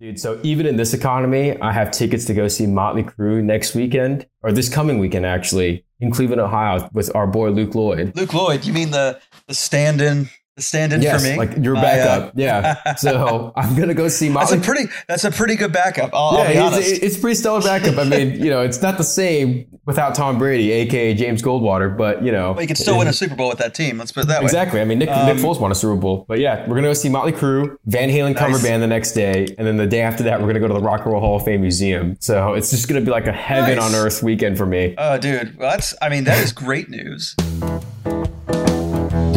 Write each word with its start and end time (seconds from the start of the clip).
Dude, 0.00 0.18
so 0.18 0.40
even 0.42 0.66
in 0.66 0.76
this 0.76 0.92
economy, 0.92 1.56
I 1.60 1.72
have 1.72 1.92
tickets 1.92 2.24
to 2.24 2.34
go 2.34 2.48
see 2.48 2.66
Motley 2.66 3.04
Crue 3.04 3.42
next 3.42 3.76
weekend, 3.76 4.26
or 4.42 4.50
this 4.50 4.68
coming 4.68 4.98
weekend 4.98 5.24
actually, 5.24 5.84
in 6.00 6.10
Cleveland, 6.10 6.40
Ohio, 6.40 6.88
with 6.92 7.14
our 7.14 7.28
boy 7.28 7.50
Luke 7.50 7.76
Lloyd. 7.76 8.14
Luke 8.16 8.34
Lloyd, 8.34 8.64
you 8.64 8.72
mean 8.72 8.90
the 8.90 9.20
the 9.46 9.54
stand-in 9.54 10.28
stand-in 10.58 11.02
yes, 11.02 11.22
for 11.22 11.28
me? 11.30 11.36
like 11.36 11.56
your 11.62 11.74
backup. 11.74 12.28
uh, 12.28 12.32
yeah. 12.36 12.94
So 12.96 13.52
I'm 13.56 13.74
gonna 13.76 13.94
go 13.94 14.08
see 14.08 14.28
That's 14.28 14.50
Motley. 14.52 14.58
a 14.58 14.60
pretty 14.62 14.92
that's 15.08 15.24
a 15.24 15.30
pretty 15.30 15.56
good 15.56 15.72
backup. 15.72 16.10
I'll, 16.14 16.36
I'll 16.38 16.52
yeah, 16.52 16.70
it's, 16.76 16.88
it's 17.02 17.16
pretty 17.18 17.34
stellar 17.34 17.60
backup. 17.60 17.98
I 17.98 18.04
mean, 18.04 18.42
you 18.42 18.50
know, 18.50 18.62
it's 18.62 18.80
not 18.80 18.96
the 18.98 19.04
same 19.04 19.66
without 19.86 20.14
Tom 20.14 20.38
Brady, 20.38 20.70
aka 20.70 21.12
James 21.14 21.42
Goldwater, 21.42 21.94
but 21.96 22.22
you 22.22 22.32
know, 22.32 22.52
Well, 22.52 22.60
you 22.62 22.66
can 22.66 22.76
still 22.76 22.96
win 22.98 23.08
a 23.08 23.12
Super 23.12 23.34
Bowl 23.34 23.48
with 23.48 23.58
that 23.58 23.74
team. 23.74 23.98
Let's 23.98 24.12
put 24.12 24.24
it 24.24 24.28
that 24.28 24.40
way. 24.40 24.44
Exactly. 24.46 24.80
I 24.80 24.84
mean, 24.84 24.98
Nick, 24.98 25.10
Um, 25.10 25.26
Nick 25.26 25.36
Foles 25.44 25.60
won 25.60 25.70
a 25.72 25.74
Super 25.74 25.96
Bowl. 26.00 26.24
But 26.28 26.38
yeah, 26.38 26.60
we're 26.62 26.68
going 26.74 26.84
to 26.84 26.88
go 26.88 26.94
see 26.94 27.08
Motley 27.10 27.32
Crue, 27.32 27.76
Van 27.86 28.08
Halen 28.08 28.34
cover 28.36 28.58
band 28.60 28.82
the 28.82 28.86
next 28.86 29.12
day. 29.12 29.46
And 29.58 29.66
then 29.66 29.76
the 29.76 29.86
day 29.86 30.00
after 30.00 30.22
that, 30.24 30.38
we're 30.40 30.46
going 30.46 30.54
to 30.54 30.60
go 30.60 30.68
to 30.68 30.74
the 30.74 30.80
Rock 30.80 31.02
and 31.04 31.12
Roll 31.12 31.20
Hall 31.20 31.36
of 31.36 31.44
Fame 31.44 31.60
Museum. 31.60 32.16
So 32.20 32.54
it's 32.54 32.70
just 32.70 32.88
going 32.88 32.98
to 33.00 33.04
be 33.04 33.10
like 33.10 33.26
a 33.26 33.32
heaven 33.32 33.76
Nice. 33.76 33.94
on 33.94 34.00
earth 34.00 34.22
weekend 34.22 34.56
for 34.56 34.66
me. 34.66 34.94
Oh, 34.96 35.18
dude, 35.18 35.58
well, 35.58 35.70
that's 35.70 35.94
I 36.00 36.08
mean 36.08 36.24
that 36.24 36.38
is 36.42 36.52
great 36.52 36.88
news. 36.88 37.34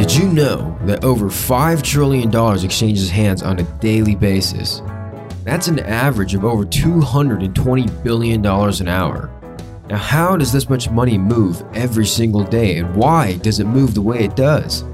Did 0.07 0.19
you 0.19 0.29
know 0.29 0.79
that 0.83 1.03
over 1.03 1.25
$5 1.25 1.81
trillion 1.83 2.33
exchanges 2.63 3.09
hands 3.09 3.43
on 3.43 3.59
a 3.59 3.63
daily 3.79 4.15
basis? 4.15 4.81
That's 5.43 5.67
an 5.67 5.79
average 5.79 6.33
of 6.33 6.45
over 6.45 6.63
$220 6.63 8.03
billion 8.05 8.45
an 8.45 8.87
hour. 8.87 9.29
Now, 9.89 9.97
how 9.97 10.37
does 10.37 10.53
this 10.53 10.69
much 10.69 10.89
money 10.89 11.17
move 11.17 11.61
every 11.73 12.05
single 12.05 12.45
day, 12.45 12.77
and 12.77 12.95
why 12.95 13.35
does 13.39 13.59
it 13.59 13.65
move 13.65 13.95
the 13.95 14.01
way 14.01 14.23
it 14.23 14.37
does? 14.37 14.85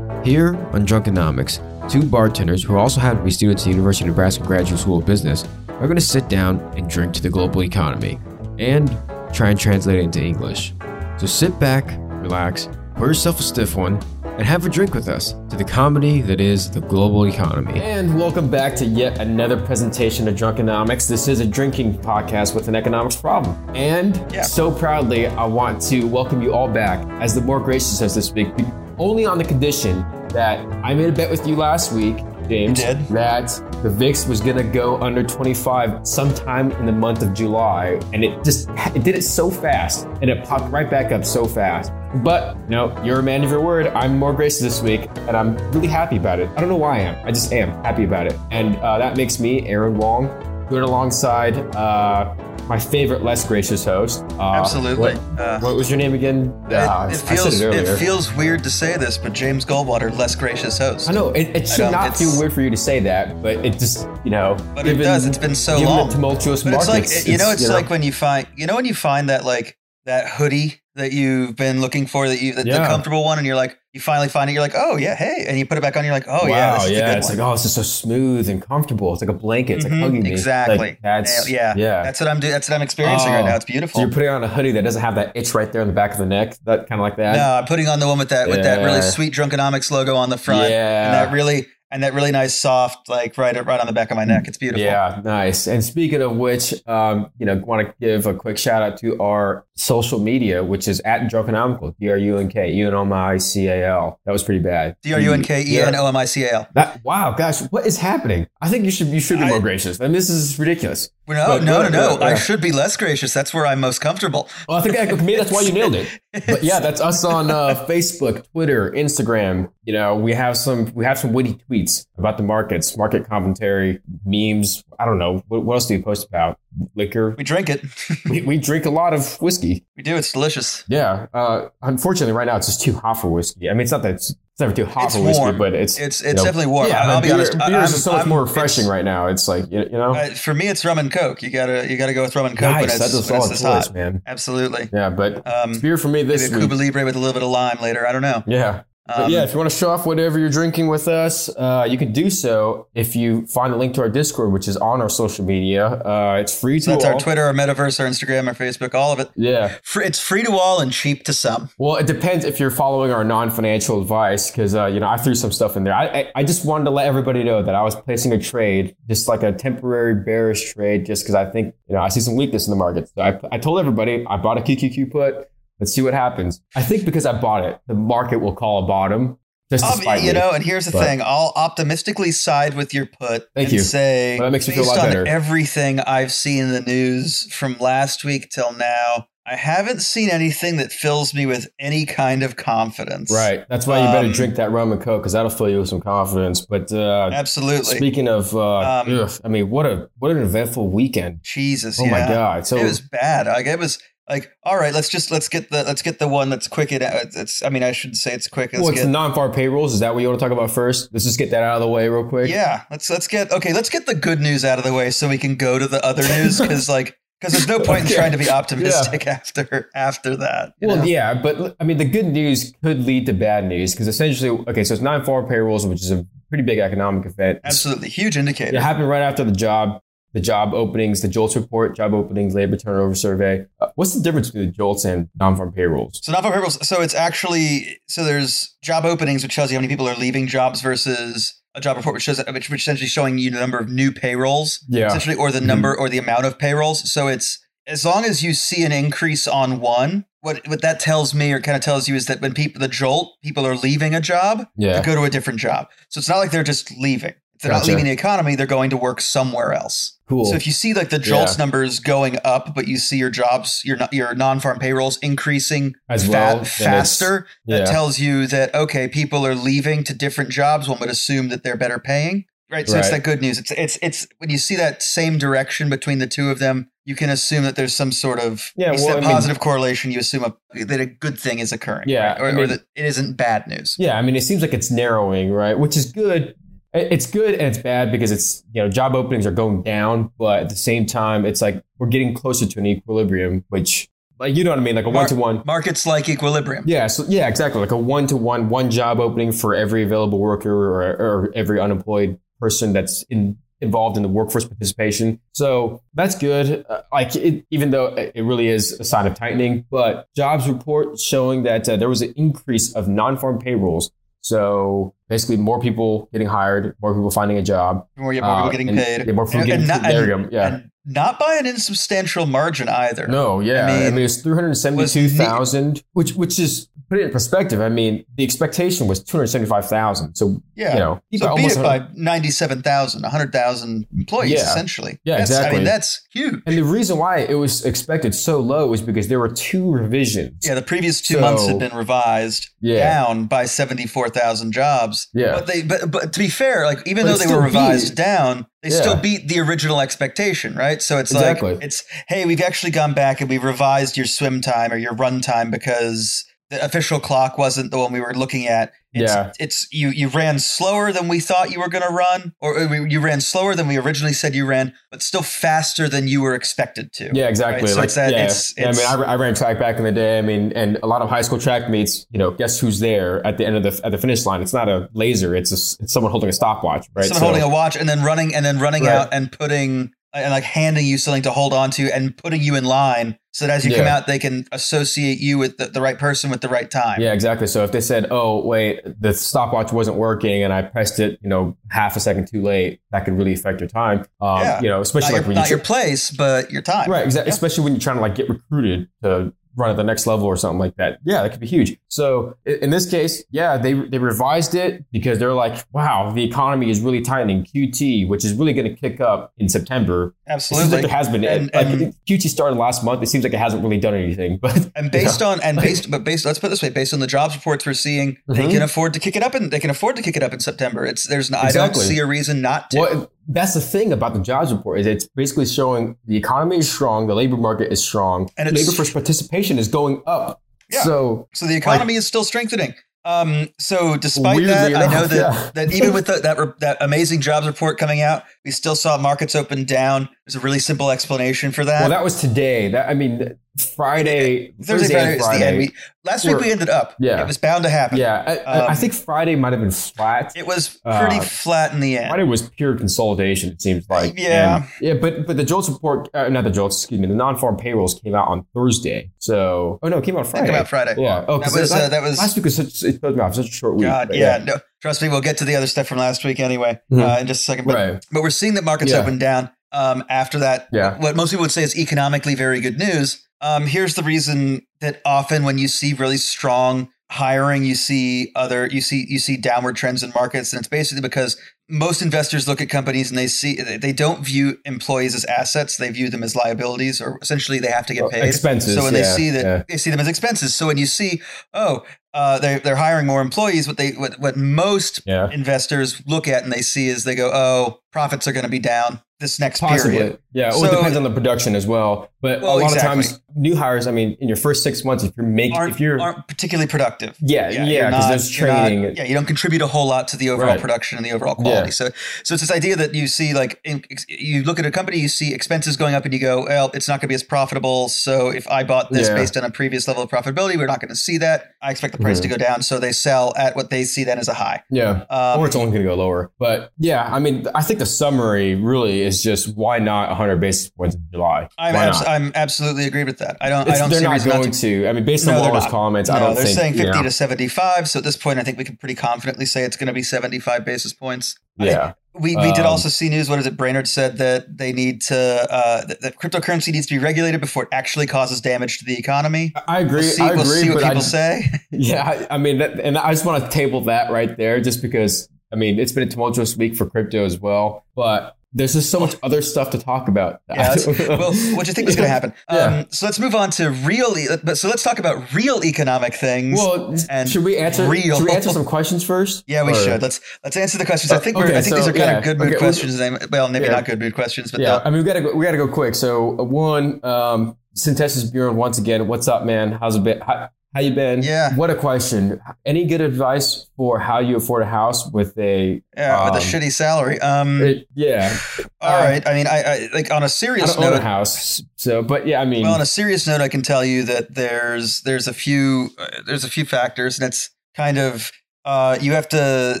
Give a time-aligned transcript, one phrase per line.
[0.24, 4.10] Here on Drunkenomics, two bartenders who also happen to be students at the University of
[4.10, 7.64] Nebraska Graduate School of Business are going to sit down and drink to the global
[7.64, 8.20] economy
[8.60, 8.96] and
[9.32, 10.72] try and translate it into English.
[11.18, 14.00] So sit back, relax, pour yourself a stiff one,
[14.38, 17.80] and have a drink with us to the comedy that is the global economy.
[17.80, 21.08] And welcome back to yet another presentation of Drunkenomics.
[21.08, 23.56] This is a drinking podcast with an economics problem.
[23.74, 24.42] And Yeah.
[24.42, 28.32] so proudly, I want to welcome you all back as the more gracious host this
[28.32, 28.48] week,
[28.96, 32.18] only on the condition that I made a bet with you last week,
[32.48, 33.08] James, You did?
[33.08, 33.48] that
[33.82, 38.00] the VIX was going to go under 25 sometime in the month of July.
[38.12, 41.44] And it just it did it so fast and it popped right back up so
[41.44, 41.92] fast.
[42.24, 43.88] But no, you're a man of your word.
[43.88, 46.48] I'm more gracious this week, and I'm really happy about it.
[46.56, 47.26] I don't know why I am.
[47.26, 50.26] I just am happy about it, and uh, that makes me Aaron Wong,
[50.70, 52.34] doing alongside uh,
[52.68, 54.22] my favorite less gracious host.
[54.38, 55.14] Uh, Absolutely.
[55.14, 56.52] What, Uh, what was your name again?
[56.68, 57.96] It- Uh, it, feels it earlier.
[57.96, 61.08] feels weird to say this, but James Goldwater, less gracious host.
[61.08, 63.78] I know it, it should not feel weird for you to say that, but it
[63.78, 64.56] just you know.
[64.74, 65.24] But it does.
[65.26, 66.10] It's been so long.
[66.10, 67.16] Tumultuous But it's markets.
[67.16, 69.44] like you know, it's you like when you find you know when you find that
[69.44, 73.46] like that hoodie that you've been looking for that you the, the comfortable one, and
[73.46, 74.52] you're like you finally find it.
[74.52, 76.04] You're like, oh yeah, hey, and you put it back on.
[76.04, 77.06] You're like, oh wow, yeah, this is a yeah.
[77.08, 77.38] good It's one.
[77.38, 79.12] like oh, this is so smooth and comfortable.
[79.12, 79.74] It's like a blanket.
[79.76, 80.30] It's like mm-hmm, hugging me.
[80.30, 80.76] exactly.
[80.78, 82.02] Like, that's yeah, yeah.
[82.02, 82.52] That's what I'm doing.
[82.52, 83.46] That's what I'm experiencing right Oh.
[83.46, 83.56] now.
[83.56, 84.00] It's so beautiful.
[84.02, 86.12] you're putting on a hoodie that doesn't have that itch right there in the back
[86.12, 86.54] of the neck.
[86.64, 87.36] That kind of like that.
[87.36, 90.28] no, I'm putting on the one with that with that really sweet Drunkenomics logo on
[90.30, 91.06] the front, Yeah.
[91.06, 94.16] and that really and that really nice soft like right right on the back of
[94.16, 94.46] my neck.
[94.46, 94.84] It's beautiful.
[94.84, 95.66] Yeah, nice.
[95.66, 99.18] And speaking of which, um, you know, want to give a quick shout out to
[99.20, 103.02] our social media, which is at Drunkenomical, D R U N K E N O
[103.02, 104.20] M I C A L.
[104.24, 104.96] That was pretty bad.
[105.02, 106.68] D R U N K E N O M I C A L.
[106.74, 108.46] That wow, gosh, what is happening?
[108.60, 110.00] I think you should you should be I- more gracious.
[110.00, 111.10] I mean, this is ridiculous.
[111.28, 112.16] No, But- no, no, no.
[112.18, 113.34] but, I should be less gracious.
[113.34, 114.48] That's where I'm most comfortable.
[114.68, 116.08] Well, I think that's why you nailed it.
[116.46, 119.70] But yeah, that's us on uh, Facebook, Twitter, Instagram.
[119.84, 124.00] You know, we have some we have some witty tweets about the markets, market commentary,
[124.24, 124.84] memes.
[124.98, 126.58] I don't know what, what else do you post about?
[126.94, 127.34] Liquor.
[127.36, 127.82] We drink it.
[128.28, 129.84] We, we drink a lot of whiskey.
[129.96, 130.16] we do.
[130.16, 130.84] It's delicious.
[130.88, 131.26] Yeah.
[131.34, 133.68] Uh, unfortunately, right now it's just too hot for whiskey.
[133.68, 135.56] I mean, it's not that it's, it's never too hot It's for whiskey, warm.
[135.56, 136.88] but it's It's you it's know, definitely warm.
[136.88, 137.56] Yeah, I'll be honest.
[137.56, 139.28] Beer is so much I'm- more refreshing right now.
[139.28, 141.42] It's like you, you know, Uh, for me, it's rum and coke.
[141.44, 142.98] You gotta you gotta go with rum and coke nice.
[142.98, 143.94] That's a solid choice, hot.
[143.94, 144.20] man.
[144.26, 144.88] Absolutely.
[144.92, 146.60] Yeah, but Um, beer for me maybe this a week.
[146.62, 148.04] Cuba Libre with a little bit of lime later.
[148.04, 148.42] I don't know.
[148.48, 148.80] Yeah.
[149.08, 151.86] But Um, yeah, if you want to show off whatever you're drinking with us, uh,
[151.88, 155.00] you can do so if you find the link to our Discord, which is on
[155.00, 155.86] our social media.
[155.86, 157.14] Uh, it's free to that's all.
[157.14, 159.30] our Twitter, our Metaverse, our Instagram, our Facebook, all of it.
[159.34, 159.76] Yeah.
[159.82, 161.70] Free, it's free to all and cheap to some.
[161.78, 165.34] Well, it depends if you're following our non-financial advice, because uh, you know I threw
[165.34, 165.94] some stuff in there.
[165.94, 168.94] I, I I just wanted to let everybody know that I was placing a trade,
[169.08, 172.36] just like a temporary bearish trade, just because I think you know I see some
[172.36, 173.08] weakness in the market.
[173.08, 175.50] So I, I told everybody I bought a QQQ put.
[175.80, 176.60] Let's see what happens.
[176.76, 179.38] I think because I bought it, the market will call a bottom.
[179.70, 180.32] Just you me.
[180.32, 183.78] know, and here's the But- thing: I'll optimistically side with your put Thank and you.
[183.80, 185.28] say, Well, that makes me feel a based lot on better.
[185.28, 190.78] everything I've seen in the news from last week till now, I haven't seen anything
[190.78, 193.30] that fills me with any kind of confidence.
[193.30, 193.64] Right.
[193.68, 195.88] That's why you better Um, drink that rum and coke because that'll fill you with
[195.90, 196.62] some confidence.
[196.62, 197.96] But uh, Absolutely.
[197.96, 201.40] speaking of, uh, Um, ugh, I mean, what a what an eventful weekend.
[201.42, 202.00] Jesus.
[202.00, 202.10] Oh yeah.
[202.10, 202.66] my god!
[202.66, 203.46] So it was bad.
[203.46, 203.98] Like it was
[204.28, 206.92] like, all right, let's just let's get the let's get the one that's quick.
[206.92, 208.72] It, uh, it's I mean, I should say it's quick.
[208.72, 209.94] Let's what's get the non-far payrolls?
[209.94, 211.08] Is that what you want to talk about first?
[211.12, 212.50] Let's just get that out of the way real quick.
[212.50, 212.84] yeah.
[212.90, 213.72] Let's let's get okay.
[213.72, 216.04] Let's get the good news out of the way so we can go to the
[216.04, 218.14] other news because like because there's no point Okay.
[218.14, 220.72] in trying to be optimistic after after that.
[220.82, 221.04] Well, know?
[221.04, 224.82] yeah, but I mean, the good news could lead to bad news because essentially, okay,
[224.84, 227.60] so it's non-farm payrolls, which is a pretty big economic event.
[227.62, 228.74] absolutely huge indicator.
[228.76, 230.00] It happened right after the job,
[230.34, 233.66] the job openings, the JOLTS report, job openings, labor turnover survey.
[233.80, 236.20] Uh, what's the difference between the JOLTS and non-farm payrolls?
[236.22, 236.86] So non-farm payrolls.
[236.86, 240.46] So it's actually so there's job openings, which tells you how many people are leaving
[240.46, 243.88] jobs versus a job report which shows which, which essentially showing you the number of
[243.88, 245.06] new payrolls, Yeah.
[245.06, 245.66] essentially, or the Mhm.
[245.66, 247.10] number or the amount of payrolls.
[247.12, 251.34] So it's as long as you see an increase on one, what what that tells
[251.34, 254.14] me or kind of tells you is that when people the jolt people are leaving
[254.14, 255.00] a job Yeah.
[255.00, 255.88] to go to a different job.
[256.10, 257.34] So it's not like they're just leaving.
[257.62, 260.18] They're not leaving the economy, they're going to work somewhere else.
[260.28, 260.44] Cool.
[260.44, 261.64] So if you see like the jolts Yeah.
[261.64, 266.56] numbers going up, but you see your jobs, your your non-farm payrolls increasing As well,
[266.56, 270.88] it's- faster, that tells you that okay, people are leaving to different jobs.
[270.88, 272.86] One would assume that they're better paying, right?
[272.88, 273.16] So it's Right.
[273.18, 273.58] that good news.
[273.58, 277.14] It's it's it's when you see that same direction between the two of them, you
[277.14, 280.12] can assume that there's some sort of Yeah, well, I mean- positive correlation.
[280.12, 280.54] You assume a,
[280.84, 282.40] that a good thing is occurring, Yeah, right?
[282.40, 283.96] or, I or that it isn't bad news.
[283.98, 285.78] Yeah, I mean, it seems like it's narrowing, right?
[285.78, 286.54] Which is good.
[286.94, 290.30] It- It's good and it's bad because it's you know job openings are going down,
[290.38, 294.08] but at the same time, it's like we're getting closer to an equilibrium, which
[294.38, 295.62] like you know what I mean, like a one to one.
[295.66, 296.84] Markets like equilibrium.
[296.86, 300.38] Yeah, so yeah, exactly, like a one to one, one job opening for every available
[300.38, 305.38] worker or, or every unemployed person that's in involved in the workforce participation.
[305.52, 306.84] So that's good.
[306.88, 311.18] Uh, like it, even though it really is a sign of tightening, but jobs report
[311.20, 314.10] showing that uh, there was an increase of non-farm payrolls.
[314.48, 318.68] So basically, more people getting hired, more people finding a job, More, yeah, more people
[318.68, 319.26] Uh, getting and- paid.
[319.26, 320.80] yeah, more people And- getting and not- there you go, yeah.
[321.10, 323.26] Not by an insubstantial margin either.
[323.26, 323.86] No, yeah.
[323.86, 327.80] I I mean, mean, it's 372,000, which which is put it in perspective.
[327.80, 330.34] I mean, the expectation was 275,000.
[330.34, 330.92] So, Yeah.
[330.92, 334.58] you know, So beat almost it by 97,000, 100,000 employees, Yeah.
[334.70, 335.18] essentially.
[335.24, 336.60] Yeah, That's- I mean, that's huge.
[336.66, 340.66] And the reason why it was expected so low is because there were two revisions.
[340.66, 342.98] yeah, the previous two So- months had been revised Yeah.
[343.02, 345.28] down by 74,000 jobs.
[345.32, 345.52] Yeah.
[345.54, 348.16] But they but, but to be fair, like even But though they were revised beat-
[348.22, 349.00] down, they Yeah.
[349.00, 351.02] still beat the original expectation, right?
[351.02, 351.74] So it's Exactly.
[351.74, 355.14] like it's hey, we've actually gone back and we've revised your swim time or your
[355.14, 358.92] run time because the official clock wasn't the one we were looking at.
[359.14, 359.52] It's, Yeah.
[359.58, 360.10] it's you.
[360.10, 363.74] You ran slower than we thought you were going to run, or you ran slower
[363.74, 367.30] than we originally said you ran, but still faster than you were expected to.
[367.32, 367.84] Yeah, exactly.
[367.84, 368.38] Right, so like, it's that- yeah.
[368.44, 370.38] it's- Yeah, I mean, I, I ran track back in the day.
[370.38, 373.44] I mean, and a lot of high school track meets, you know, guess who's there
[373.46, 374.60] at the end of the at the finish line?
[374.60, 375.54] It's not a laser.
[375.56, 377.24] It's a, it's someone holding a stopwatch, right?
[377.24, 379.14] Someone So- holding a watch and then running and then running Right.
[379.16, 382.76] out and putting and like handing you something to hold on to and putting you
[382.76, 386.00] in line so that as you come out they can associate you with the, the
[386.00, 387.20] right person with the right time.
[387.20, 387.66] Yeah, exactly.
[387.66, 391.48] So if they said, "Oh, wait, the stopwatch wasn't working," and I pressed it, you
[391.48, 394.26] know, half a second too late, that could really affect your time.
[394.40, 394.80] Um, Yeah.
[394.80, 397.10] You know, Not, especially your, like when not you your place, but your time.
[397.10, 397.48] right, exactly.
[397.48, 397.54] Yeah.
[397.54, 400.56] Especially when you're trying to like get recruited to run at the next level or
[400.56, 401.18] something like that.
[401.24, 401.96] Yeah, that could be huge.
[402.08, 406.90] So in this case, yeah, they they revised it because they're like, "Wow, the economy
[406.90, 410.34] is really tightening." QT, which is really going to kick up in September.
[410.46, 410.96] It seems Absolutely.
[410.96, 411.44] like it has been.
[411.44, 413.22] And- like and- QT started last month.
[413.22, 416.24] It seems like it hasn't really done anything, but And based on and based but
[416.24, 418.70] based let's put it this way based on the jobs reports we're seeing they Mhm.
[418.72, 420.60] can afford to kick it up and they can afford to kick it up in
[420.60, 421.04] September.
[421.06, 421.54] It's there's an.
[421.54, 422.98] I don't see a reason not to.
[422.98, 426.90] Well, that's the thing about the jobs report is it's basically showing the economy is
[426.90, 430.60] strong, the labor market is strong, And it's- labor force participation is going up.
[430.92, 431.02] Yeah.
[431.02, 432.94] So So the economy is still strengthening.
[433.24, 435.70] Um, so despite that, I know that, yeah.
[435.74, 439.18] that even with the, that re- that amazing jobs report coming out, we still saw
[439.18, 440.28] markets open down.
[440.46, 442.00] There's a really simple explanation for that.
[442.00, 442.88] well, that was today.
[442.88, 445.60] That I mean, Friday, Thursday, Thursday, and is the end.
[445.60, 445.78] Friday.
[445.78, 445.90] We,
[446.24, 447.14] last week we ended up.
[447.18, 447.40] Yeah.
[447.40, 448.18] it was bound to happen.
[448.18, 450.52] yeah, I, I- I Um, think Friday might have been flat.
[450.56, 452.28] it was pretty Uh, flat in the end.
[452.28, 453.70] Friday was pure consolidation.
[453.70, 454.38] It seems like.
[454.38, 454.76] Yeah.
[454.76, 457.76] And- yeah, but but the JOLTS report, uh, not the JOLTS, excuse me, the non-farm
[457.76, 459.30] payrolls came out on Thursday.
[459.38, 460.66] So, oh no, it came out Friday.
[460.66, 461.14] came out Friday.
[461.18, 461.44] Yeah.
[461.48, 463.72] Oh, That was, that, uh, that was- last week was such it off such a
[463.72, 464.04] short week.
[464.06, 466.60] God, but yeah, no, trust me, we'll get to the other stuff from last week
[466.60, 467.86] anyway uh, in just a second.
[467.86, 468.26] But, Right.
[468.32, 469.18] but we're seeing that markets Yeah.
[469.18, 470.88] open down um, after that.
[470.92, 471.16] Yeah.
[471.18, 473.47] What most people would say is economically very good news.
[473.60, 478.86] Um, here's the reason that often when you see really strong hiring, you see other
[478.86, 481.56] you see you see downward trends in markets, and it's basically because
[481.90, 486.10] most investors look at companies and they see they don't view employees as assets; they
[486.10, 488.44] view them as liabilities, or essentially they have to get paid.
[488.44, 489.82] expenses, So when they see that yeah.
[489.88, 490.74] they see them as expenses.
[490.74, 491.42] So when you see,
[491.74, 495.50] oh, uh, they they're hiring more employees, what they what what most Yeah.
[495.50, 498.78] investors look at and they see is they go, oh, profits are going to be
[498.78, 500.16] down this next Possibly.
[500.16, 500.38] period.
[500.52, 500.70] Yeah.
[500.70, 502.30] Well, So- it depends on the production as well.
[502.40, 503.18] But Well, a lot exactly.
[503.20, 505.92] of times, new hires, I mean, in your first six months, if you're making, Aren't,
[505.92, 507.34] if you're, aren't particularly productive.
[507.40, 509.16] yeah, you're yeah, because not- there's you're not- training.
[509.16, 510.80] yeah, you don't contribute a whole lot to the overall Right.
[510.80, 511.88] production and the overall quality.
[511.88, 511.90] Yeah.
[511.90, 512.08] So,
[512.44, 515.28] so it's this idea that you see, like, in, you look at a company, you
[515.28, 518.08] see expenses going up, and you go, well, it's not going to be as profitable.
[518.08, 519.34] So, if I bought this Yeah.
[519.34, 521.64] based on a previous level of profitability, we're not going to see that.
[521.82, 522.42] I expect the price Mhm.
[522.42, 524.82] to go down, so they sell at what they see then as a high.
[524.90, 525.22] yeah.
[525.30, 526.50] Um, or it's only going to go lower.
[526.60, 530.90] But yeah, I mean, I think the summary really is just why not 100 basis
[530.90, 531.68] points in July?
[531.78, 533.56] I'm abs- I'm absolutely agreed with that.
[533.60, 533.88] I don't.
[533.88, 534.80] I don't they're not going to.
[535.02, 535.08] to.
[535.08, 535.90] I mean, based No, on Waller's not.
[535.90, 538.08] comments, I don't they're think saying you 50 know, to 75.
[538.08, 540.22] So at this point, I think we can pretty confidently say it's going to be
[540.22, 541.56] 75 basis points.
[541.80, 543.48] I Yeah, We, we did Um, also see news.
[543.48, 543.76] What is it?
[543.76, 545.36] Brainard said that they need to
[545.70, 549.16] uh, that, that cryptocurrency needs to be regulated before it actually causes damage to the
[549.18, 549.72] economy.
[549.86, 550.22] I agree.
[550.22, 551.70] We'll see, I agree, we'll see what people I, say.
[551.92, 555.02] yeah, I, I mean, that, and I just want to table that right there, just
[555.02, 555.48] because.
[555.70, 559.18] I mean, it's been a tumultuous week for crypto as well, but there's just so
[559.20, 560.60] much other stuff to talk about.
[560.68, 560.94] Yeah,
[561.28, 562.52] well, what do you think is going to happen?
[562.70, 562.76] Yeah.
[563.00, 564.36] Um, so let's move on to real.
[564.38, 566.78] e- But so let's talk about real economic things.
[566.78, 568.06] Well, and should we answer?
[568.08, 568.36] real.
[568.38, 569.64] Should we answer some questions first?
[569.66, 570.22] yeah, we Or- should.
[570.22, 571.32] Let's let's answer the questions.
[571.32, 571.64] I think we're.
[571.66, 573.16] Okay, I think these are kind yeah, of good mood okay, questions.
[573.18, 573.92] They- Well, maybe Yeah.
[573.92, 576.14] not good mood questions, but Yeah, I mean, we gotta go, we gotta go quick.
[576.14, 579.26] So uh, one, um, Synthesis Bureau once again.
[579.26, 579.92] What's up, man?
[579.92, 580.40] How's it been?
[580.40, 581.42] How, how you been?
[581.42, 581.74] Yeah.
[581.76, 582.60] What a question.
[582.86, 586.02] Any good advice for how you afford a house with a?
[586.16, 587.38] yeah, with a um, shitty salary.
[587.40, 588.56] Um, it- yeah,
[589.00, 589.46] all uh, right.
[589.46, 592.60] I mean, I, I like on a serious don't own a house, so but yeah,
[592.60, 595.52] I mean, Well, on a serious note, I can tell you that there's there's a
[595.54, 598.50] few uh, there's a few factors, and it's kind of
[598.84, 600.00] uh, you have to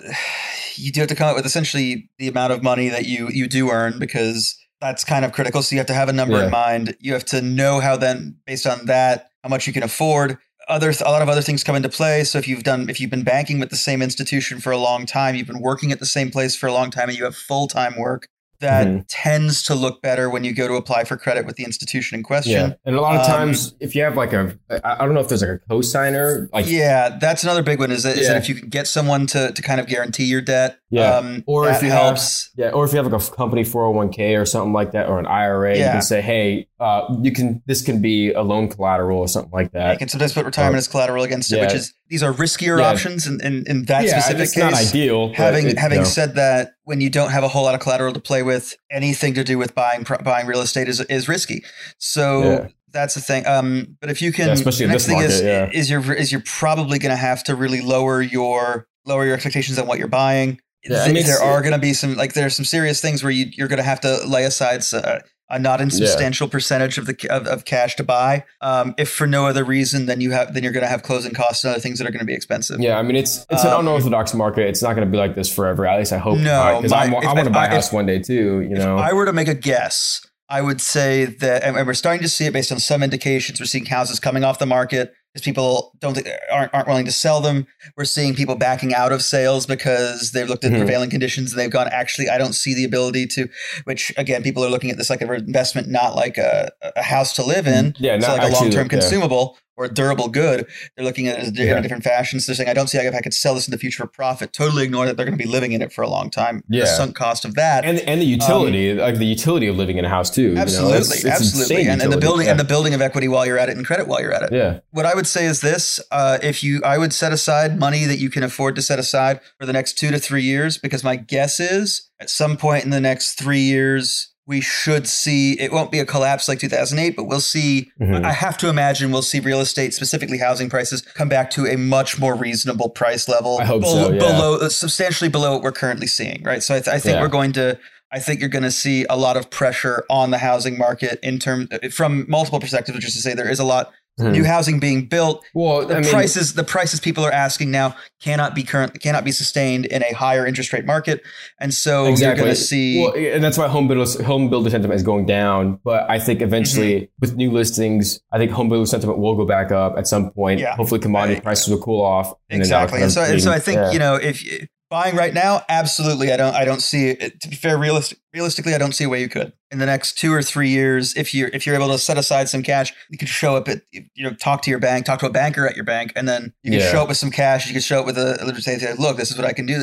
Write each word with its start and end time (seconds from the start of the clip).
you 0.76 0.90
do 0.92 1.00
have 1.00 1.08
to 1.08 1.14
come 1.14 1.28
up 1.28 1.36
with 1.36 1.44
essentially 1.46 2.10
the 2.18 2.28
amount 2.28 2.52
of 2.52 2.62
money 2.62 2.88
that 2.88 3.06
you 3.06 3.28
you 3.30 3.46
do 3.46 3.70
earn 3.70 3.98
because 3.98 4.56
that's 4.80 5.04
kind 5.04 5.24
of 5.24 5.32
critical. 5.32 5.62
So 5.62 5.74
you 5.74 5.78
have 5.80 5.86
to 5.88 5.94
have 5.94 6.08
a 6.08 6.12
number 6.12 6.38
Yeah. 6.38 6.44
in 6.46 6.50
mind. 6.50 6.96
You 7.00 7.12
have 7.12 7.24
to 7.26 7.42
know 7.42 7.80
how 7.80 7.96
then 7.96 8.36
based 8.46 8.66
on 8.66 8.86
that 8.86 9.30
how 9.42 9.48
much 9.48 9.66
you 9.66 9.72
can 9.72 9.82
afford. 9.82 10.38
Other 10.68 10.90
a 10.90 11.10
lot 11.10 11.22
of 11.22 11.28
other 11.30 11.40
things 11.40 11.64
come 11.64 11.76
into 11.76 11.88
play. 11.88 12.24
So 12.24 12.38
if 12.38 12.46
you've 12.46 12.62
done 12.62 12.90
if 12.90 13.00
you've 13.00 13.10
been 13.10 13.24
banking 13.24 13.58
with 13.58 13.70
the 13.70 13.76
same 13.76 14.02
institution 14.02 14.60
for 14.60 14.70
a 14.70 14.78
long 14.78 15.06
time, 15.06 15.34
you've 15.34 15.46
been 15.46 15.60
working 15.60 15.92
at 15.92 15.98
the 15.98 16.06
same 16.06 16.30
place 16.30 16.54
for 16.56 16.66
a 16.66 16.72
long 16.72 16.90
time, 16.90 17.08
and 17.08 17.16
you 17.16 17.24
have 17.24 17.36
full 17.36 17.68
time 17.68 17.98
work. 17.98 18.28
That 18.60 18.86
Mhm. 18.88 19.04
tends 19.08 19.62
to 19.64 19.74
look 19.76 20.02
better 20.02 20.28
when 20.28 20.42
you 20.42 20.52
go 20.52 20.66
to 20.66 20.74
apply 20.74 21.04
for 21.04 21.16
credit 21.16 21.46
with 21.46 21.54
the 21.54 21.62
institution 21.64 22.16
in 22.18 22.24
question. 22.24 22.52
yeah, 22.70 22.72
and 22.84 22.96
a 22.96 23.00
lot 23.00 23.14
of 23.14 23.20
Um, 23.20 23.26
times 23.26 23.74
if 23.78 23.94
you 23.94 24.02
have 24.02 24.16
like 24.16 24.32
a, 24.32 24.52
I 24.82 24.96
don't 25.04 25.14
know 25.14 25.20
if 25.20 25.28
there's 25.28 25.42
like 25.42 25.50
a 25.50 25.58
co-signer, 25.70 26.48
like 26.52 26.66
yeah, 26.68 27.16
that's 27.20 27.44
another 27.44 27.62
big 27.62 27.78
one. 27.78 27.92
Is 27.92 28.02
that, 28.02 28.16
is 28.16 28.22
Yeah. 28.26 28.32
that 28.32 28.42
if 28.42 28.48
you 28.48 28.56
can 28.56 28.68
get 28.68 28.88
someone 28.88 29.26
to, 29.28 29.52
to 29.52 29.62
kind 29.62 29.80
of 29.80 29.86
guarantee 29.86 30.24
your 30.24 30.40
debt, 30.40 30.76
Yeah. 30.90 31.14
um, 31.16 31.44
Or 31.46 31.66
that 31.66 31.76
if 31.76 31.82
you 31.84 31.90
helps. 31.90 32.50
Yeah, 32.56 32.70
or 32.70 32.84
if 32.84 32.92
you 32.92 32.96
have 33.00 33.06
like 33.12 33.22
a 33.22 33.30
company 33.30 33.62
401k 33.64 34.34
or 34.36 34.44
something 34.44 34.72
like 34.72 34.90
that, 34.92 35.08
or 35.08 35.20
an 35.20 35.26
IRA, 35.26 35.76
you 35.76 35.84
can 35.84 36.02
say, 36.02 36.20
"Hey, 36.20 36.66
uh, 36.80 37.02
you 37.22 37.30
can. 37.30 37.62
This 37.66 37.80
can 37.82 38.00
be 38.02 38.32
a 38.32 38.42
loan 38.42 38.68
collateral 38.68 39.18
or 39.20 39.28
something 39.28 39.52
like 39.52 39.70
that. 39.72 39.92
you 39.92 39.98
can 39.98 40.08
sometimes 40.08 40.32
put 40.32 40.44
retirement 40.44 40.78
as 40.78 40.88
collateral 40.88 41.22
against 41.24 41.52
it, 41.52 41.56
yeah. 41.56 41.62
which 41.62 41.74
is 41.74 41.94
these 42.08 42.22
are 42.22 42.32
riskier 42.32 42.78
Yeah. 42.78 42.86
options 42.90 43.26
in, 43.26 43.40
in, 43.42 43.64
in 43.66 43.84
that 43.84 44.04
yeah, 44.04 44.18
specific 44.18 44.42
it's 44.44 44.54
case. 44.54 44.62
not 44.62 44.74
ideal. 44.74 45.32
having 45.34 45.66
it- 45.68 45.78
having 45.78 45.98
know. 45.98 46.04
said 46.04 46.34
that, 46.36 46.72
when 46.84 47.00
you 47.00 47.10
don't 47.10 47.30
have 47.30 47.44
a 47.44 47.48
whole 47.48 47.64
lot 47.64 47.74
of 47.74 47.80
collateral 47.80 48.12
to 48.14 48.20
play 48.20 48.42
with, 48.42 48.74
anything 48.90 49.34
to 49.34 49.44
do 49.44 49.58
with 49.58 49.74
buying 49.74 50.04
buying 50.24 50.46
real 50.46 50.60
estate 50.60 50.88
is 50.88 51.00
is 51.02 51.28
risky. 51.28 51.62
So 51.98 52.42
Yeah. 52.42 52.68
that's 52.92 53.14
the 53.14 53.20
thing. 53.20 53.46
Um, 53.46 53.96
but 54.00 54.10
if 54.10 54.22
you 54.22 54.32
can, 54.32 54.50
especially 54.50 54.78
the 54.80 54.84
in 54.84 54.90
next 54.92 55.04
this 55.06 55.12
thing 55.14 55.22
is 55.22 55.42
market, 55.42 55.74
is 55.76 55.90
you're 55.90 56.12
is 56.14 56.32
you're 56.32 56.42
probably 56.46 56.98
going 56.98 57.10
to 57.10 57.16
have 57.16 57.44
to 57.44 57.54
really 57.54 57.80
lower 57.80 58.22
your 58.22 58.86
lower 59.06 59.24
your 59.26 59.34
expectations 59.34 59.78
on 59.78 59.86
what 59.86 59.98
you're 59.98 60.08
buying. 60.08 60.60
Yeah, 60.84 61.02
I 61.02 61.12
mean, 61.12 61.26
there 61.26 61.42
are 61.42 61.60
going 61.60 61.72
to 61.72 61.78
be 61.78 61.92
some 61.92 62.14
like 62.16 62.32
there 62.34 62.46
are 62.46 62.50
some 62.50 62.64
serious 62.64 63.00
things 63.00 63.22
where 63.22 63.32
you, 63.32 63.46
you're 63.52 63.68
going 63.68 63.78
to 63.78 63.82
have 63.82 64.00
to 64.02 64.24
lay 64.26 64.44
aside 64.44 64.82
uh, 64.94 65.18
a 65.50 65.58
not 65.58 65.80
insubstantial 65.80 66.46
percentage 66.48 66.98
of 66.98 67.06
the 67.06 67.16
of, 67.30 67.46
of 67.46 67.64
cash 67.64 67.96
to 67.96 68.04
buy. 68.04 68.44
Um, 68.60 68.94
if 68.98 69.10
for 69.10 69.26
no 69.26 69.46
other 69.46 69.64
reason, 69.64 70.06
then 70.06 70.20
you 70.20 70.30
have 70.32 70.54
then 70.54 70.62
you're 70.62 70.72
going 70.72 70.84
to 70.84 70.88
have 70.90 71.02
closing 71.02 71.32
costs 71.32 71.64
and 71.64 71.70
other 71.72 71.80
things 71.80 71.98
that 71.98 72.06
are 72.06 72.10
going 72.10 72.20
to 72.20 72.26
be 72.26 72.34
expensive. 72.34 72.80
Yeah, 72.80 72.98
I 72.98 73.02
mean 73.02 73.16
it's 73.16 73.46
it's 73.50 73.64
an 73.64 73.72
Um, 73.72 73.80
unorthodox 73.80 74.34
market. 74.34 74.66
It's 74.68 74.82
not 74.82 74.94
going 74.94 75.06
to 75.06 75.10
be 75.10 75.16
like 75.18 75.34
this 75.34 75.52
forever. 75.52 75.86
At 75.86 75.98
least 75.98 76.12
I 76.12 76.18
hope 76.18 76.38
No, 76.38 76.78
because 76.82 76.92
I 76.92 77.08
want 77.10 77.44
to 77.44 77.50
buy 77.50 77.66
a 77.66 77.70
house 77.70 77.88
if- 77.88 77.92
one 77.92 78.06
day 78.06 78.18
too. 78.18 78.60
You 78.60 78.74
know, 78.76 78.98
If 78.98 79.04
I 79.04 79.12
were 79.12 79.24
to 79.26 79.32
make 79.32 79.48
a 79.48 79.54
guess, 79.54 80.26
I 80.50 80.60
would 80.62 80.80
say 80.80 81.24
that, 81.26 81.62
and 81.62 81.76
and 81.76 81.86
we're 81.86 81.94
starting 81.94 82.22
to 82.22 82.28
see 82.28 82.46
it 82.46 82.52
based 82.52 82.72
on 82.72 82.78
some 82.78 83.02
indications. 83.02 83.60
We're 83.60 83.66
seeing 83.66 83.86
houses 83.86 84.18
coming 84.20 84.44
off 84.44 84.58
the 84.58 84.66
market 84.66 85.12
because 85.38 85.44
people 85.44 85.92
don't 86.00 86.14
think, 86.14 86.28
aren't 86.50 86.74
aren't 86.74 86.88
willing 86.88 87.04
to 87.06 87.12
sell 87.12 87.40
them. 87.40 87.66
We're 87.96 88.04
seeing 88.04 88.34
people 88.34 88.56
backing 88.56 88.94
out 88.94 89.12
of 89.12 89.22
sales 89.22 89.66
because 89.66 90.32
they've 90.32 90.48
looked 90.48 90.64
at 90.64 90.72
Mhm. 90.72 90.78
prevailing 90.78 91.10
conditions 91.10 91.52
and 91.52 91.60
they've 91.60 91.70
gone. 91.70 91.88
Actually, 91.92 92.28
I 92.28 92.38
don't 92.38 92.54
see 92.54 92.74
the 92.74 92.84
ability 92.84 93.26
to. 93.28 93.48
Which 93.84 94.12
again, 94.16 94.42
people 94.42 94.64
are 94.64 94.70
looking 94.70 94.90
at 94.90 94.96
this 94.96 95.10
like 95.10 95.20
an 95.22 95.32
investment, 95.32 95.88
not 95.88 96.16
like 96.16 96.38
a, 96.38 96.70
a 96.96 97.02
house 97.02 97.32
to 97.34 97.42
live 97.44 97.66
in. 97.66 97.94
yeah, 97.98 98.18
so 98.18 98.26
not 98.28 98.38
like 98.38 98.52
a 98.52 98.54
long 98.54 98.70
term 98.70 98.88
consumable 98.88 99.56
or 99.78 99.84
a 99.84 99.88
durable 99.88 100.28
good. 100.28 100.66
They're 100.96 101.04
looking 101.04 101.28
at 101.28 101.38
it 101.38 101.46
in 101.48 101.54
Yeah. 101.54 101.80
different 101.80 102.02
fashions. 102.04 102.44
They're 102.46 102.54
saying, 102.56 102.68
I 102.68 102.74
don't 102.74 102.88
see 102.88 102.98
if 102.98 103.14
I 103.14 103.20
could 103.20 103.32
sell 103.32 103.54
this 103.54 103.66
in 103.68 103.70
the 103.72 103.78
future 103.78 104.02
for 104.02 104.08
profit. 104.08 104.52
Totally 104.52 104.82
ignore 104.84 105.06
that 105.06 105.16
they're 105.16 105.24
going 105.24 105.38
to 105.38 105.42
be 105.42 105.48
living 105.48 105.72
in 105.72 105.80
it 105.80 105.92
for 105.92 106.02
a 106.02 106.08
long 106.08 106.30
time. 106.30 106.62
The 106.68 106.78
Yeah. 106.78 106.84
sunk 106.84 107.14
cost 107.14 107.44
of 107.44 107.54
that. 107.54 107.84
and 107.84 107.98
and 108.00 108.20
the 108.20 108.26
utility, 108.26 108.92
like 108.94 109.16
the 109.18 109.24
utility 109.26 109.66
of 109.68 109.76
living 109.76 109.96
in 109.98 110.04
a 110.04 110.08
house 110.08 110.30
too. 110.30 110.42
you 110.42 110.48
know, 110.50 110.62
Um, 110.62 110.62
Absolutely, 110.68 110.96
it's- 110.98 111.24
it's 111.24 111.24
absolutely, 111.26 111.88
and, 111.88 112.02
and 112.02 112.12
the 112.12 112.16
building 112.18 112.46
yeah. 112.46 112.50
and 112.52 112.60
the 112.60 112.64
building 112.64 112.92
of 112.94 113.00
equity 113.00 113.28
while 113.28 113.46
you're 113.46 113.58
at 113.58 113.68
it, 113.68 113.76
and 113.76 113.86
credit 113.86 114.08
while 114.08 114.20
you're 114.20 114.32
at 114.34 114.42
it. 114.42 114.50
yeah. 114.52 114.78
What 114.90 115.06
I 115.06 115.14
would 115.14 115.26
say 115.26 115.46
is 115.46 115.60
this: 115.60 116.00
uh, 116.10 116.38
if 116.42 116.64
you, 116.64 116.80
I 116.84 116.98
would 116.98 117.12
set 117.12 117.32
aside 117.32 117.78
money 117.78 118.04
that 118.06 118.18
you 118.18 118.30
can 118.30 118.42
afford 118.42 118.74
to 118.76 118.82
set 118.82 118.98
aside 118.98 119.40
for 119.60 119.66
the 119.66 119.72
next 119.72 119.96
two 119.98 120.10
to 120.10 120.18
three 120.18 120.42
years, 120.42 120.76
because 120.78 121.04
my 121.04 121.14
guess 121.16 121.60
is 121.60 122.08
at 122.20 122.28
some 122.30 122.56
point 122.56 122.84
in 122.84 122.90
the 122.90 123.00
next 123.00 123.38
three 123.38 123.60
years 123.60 124.28
we 124.48 124.60
should 124.62 125.06
see. 125.06 125.52
It 125.60 125.70
won't 125.70 125.92
be 125.92 125.98
a 126.00 126.06
collapse 126.06 126.48
like 126.48 126.58
2008, 126.58 127.14
but 127.14 127.24
we'll 127.24 127.38
see. 127.38 127.92
Mhm. 128.00 128.24
I 128.24 128.32
have 128.32 128.56
to 128.58 128.68
imagine 128.70 129.12
we'll 129.12 129.20
see 129.22 129.40
real 129.40 129.60
estate, 129.60 129.92
specifically 129.92 130.38
housing 130.38 130.70
prices, 130.70 131.02
come 131.02 131.28
back 131.28 131.50
to 131.50 131.66
a 131.66 131.76
much 131.76 132.18
more 132.18 132.34
reasonable 132.34 132.88
price 132.88 133.28
level. 133.28 133.58
I 133.60 133.64
hope 133.66 133.82
bel- 133.82 133.92
so, 133.92 134.12
yeah. 134.12 134.18
Below, 134.18 134.56
uh, 134.56 134.68
substantially 134.70 135.28
below 135.28 135.52
what 135.52 135.62
we're 135.62 135.72
currently 135.72 136.06
seeing. 136.06 136.42
Right. 136.42 136.62
So 136.62 136.74
I, 136.74 136.80
th- 136.80 136.88
I 136.88 136.98
think 136.98 137.16
Yeah. 137.16 137.20
we're 137.20 137.28
going 137.28 137.52
to. 137.52 137.78
I 138.10 138.20
think 138.20 138.40
you're 138.40 138.48
going 138.48 138.64
to 138.64 138.70
see 138.70 139.04
a 139.10 139.16
lot 139.18 139.36
of 139.36 139.50
pressure 139.50 140.02
on 140.08 140.30
the 140.30 140.38
housing 140.38 140.78
market 140.78 141.20
in 141.22 141.38
terms 141.38 141.68
from 141.92 142.24
multiple 142.26 142.58
perspectives, 142.58 142.96
which 142.96 143.06
is 143.06 143.14
to 143.16 143.20
say 143.20 143.34
there 143.34 143.50
is 143.50 143.58
a 143.58 143.64
lot 143.64 143.92
Mhm. 144.18 144.32
new 144.32 144.44
housing 144.44 144.80
being 144.80 145.06
built. 145.06 145.44
Well, 145.54 145.86
The 145.86 145.96
I 145.96 146.00
mean, 146.00 146.10
prices, 146.10 146.54
the 146.54 146.64
prices 146.64 147.00
people 147.00 147.24
are 147.24 147.32
asking 147.32 147.70
now 147.70 147.94
cannot 148.22 148.54
be 148.54 148.62
current, 148.64 149.00
cannot 149.00 149.24
be 149.24 149.30
sustained 149.32 149.86
in 149.86 150.02
a 150.02 150.12
higher 150.12 150.44
interest 150.46 150.72
rate 150.72 150.84
market, 150.84 151.22
and 151.60 151.72
so 151.72 152.02
you're 152.04 152.10
exactly. 152.12 152.44
going 152.44 152.54
to 152.54 152.60
see. 152.60 153.00
well, 153.02 153.14
and 153.14 153.42
that's 153.44 153.56
why 153.56 153.68
home 153.68 153.86
builders 153.88 154.20
home 154.20 154.50
builder 154.50 154.70
sentiment 154.70 154.96
is 154.96 155.02
going 155.04 155.26
down. 155.26 155.78
But 155.84 156.10
I 156.10 156.18
think 156.18 156.42
eventually, 156.42 156.94
Mm-hmm. 156.94 157.04
with 157.20 157.36
new 157.36 157.50
listings, 157.52 158.20
I 158.32 158.38
think 158.38 158.50
home 158.50 158.68
builder 158.68 158.86
sentiment 158.86 159.18
will 159.18 159.36
go 159.36 159.44
back 159.44 159.70
up 159.72 159.96
at 159.96 160.06
some 160.08 160.30
point. 160.30 160.60
Yeah. 160.60 160.74
Hopefully, 160.76 161.00
commodity 161.00 161.34
Right. 161.34 161.42
prices 161.44 161.68
will 161.68 161.78
cool 161.78 162.02
off. 162.02 162.34
and 162.50 162.60
exactly, 162.60 162.98
kind 162.98 163.04
and 163.04 163.12
so 163.12 163.22
and 163.22 163.42
so 163.42 163.52
I 163.52 163.58
think 163.58 163.76
yeah. 163.76 163.90
you 163.92 163.98
know 163.98 164.14
if 164.16 164.44
you- 164.44 164.66
buying 164.90 165.16
right 165.16 165.34
now, 165.34 165.62
absolutely, 165.68 166.32
I 166.32 166.36
don't, 166.36 166.54
I 166.54 166.64
don't 166.64 166.80
see 166.82 167.08
it. 167.10 167.40
To 167.40 167.48
be 167.48 167.56
fair, 167.56 167.76
realistic, 167.78 168.18
realistically, 168.32 168.74
I 168.74 168.78
don't 168.78 168.92
see 168.92 169.04
a 169.04 169.08
way 169.08 169.20
you 169.20 169.28
could 169.28 169.52
in 169.70 169.78
the 169.78 169.86
next 169.86 170.16
two 170.18 170.32
or 170.32 170.42
three 170.42 170.68
years. 170.70 171.16
If 171.16 171.34
you're 171.34 171.48
if 171.48 171.66
you're 171.66 171.74
able 171.74 171.88
to 171.88 171.98
set 171.98 172.16
aside 172.18 172.48
some 172.48 172.62
cash, 172.62 172.92
you 173.10 173.18
could 173.18 173.28
show 173.28 173.56
up 173.56 173.68
at 173.68 173.82
you 173.92 174.04
know 174.24 174.32
talk 174.34 174.62
to 174.62 174.70
your 174.70 174.78
bank, 174.78 175.04
talk 175.06 175.20
to 175.20 175.26
a 175.26 175.30
banker 175.30 175.66
at 175.66 175.76
your 175.76 175.84
bank, 175.84 176.12
and 176.16 176.28
then 176.28 176.52
you 176.62 176.70
can 176.72 176.80
Yeah. 176.80 176.90
show 176.90 177.02
up 177.02 177.08
with 177.08 177.16
some 177.18 177.30
cash. 177.30 177.66
You 177.66 177.72
can 177.72 177.82
show 177.82 178.00
up 178.00 178.06
with 178.06 178.16
a 178.18 178.38
let's 178.44 178.64
say, 178.64 178.78
say, 178.78 178.94
look, 178.98 179.16
this 179.16 179.30
is 179.30 179.36
what 179.36 179.46
I 179.46 179.52
can 179.52 179.66
do. 179.66 179.82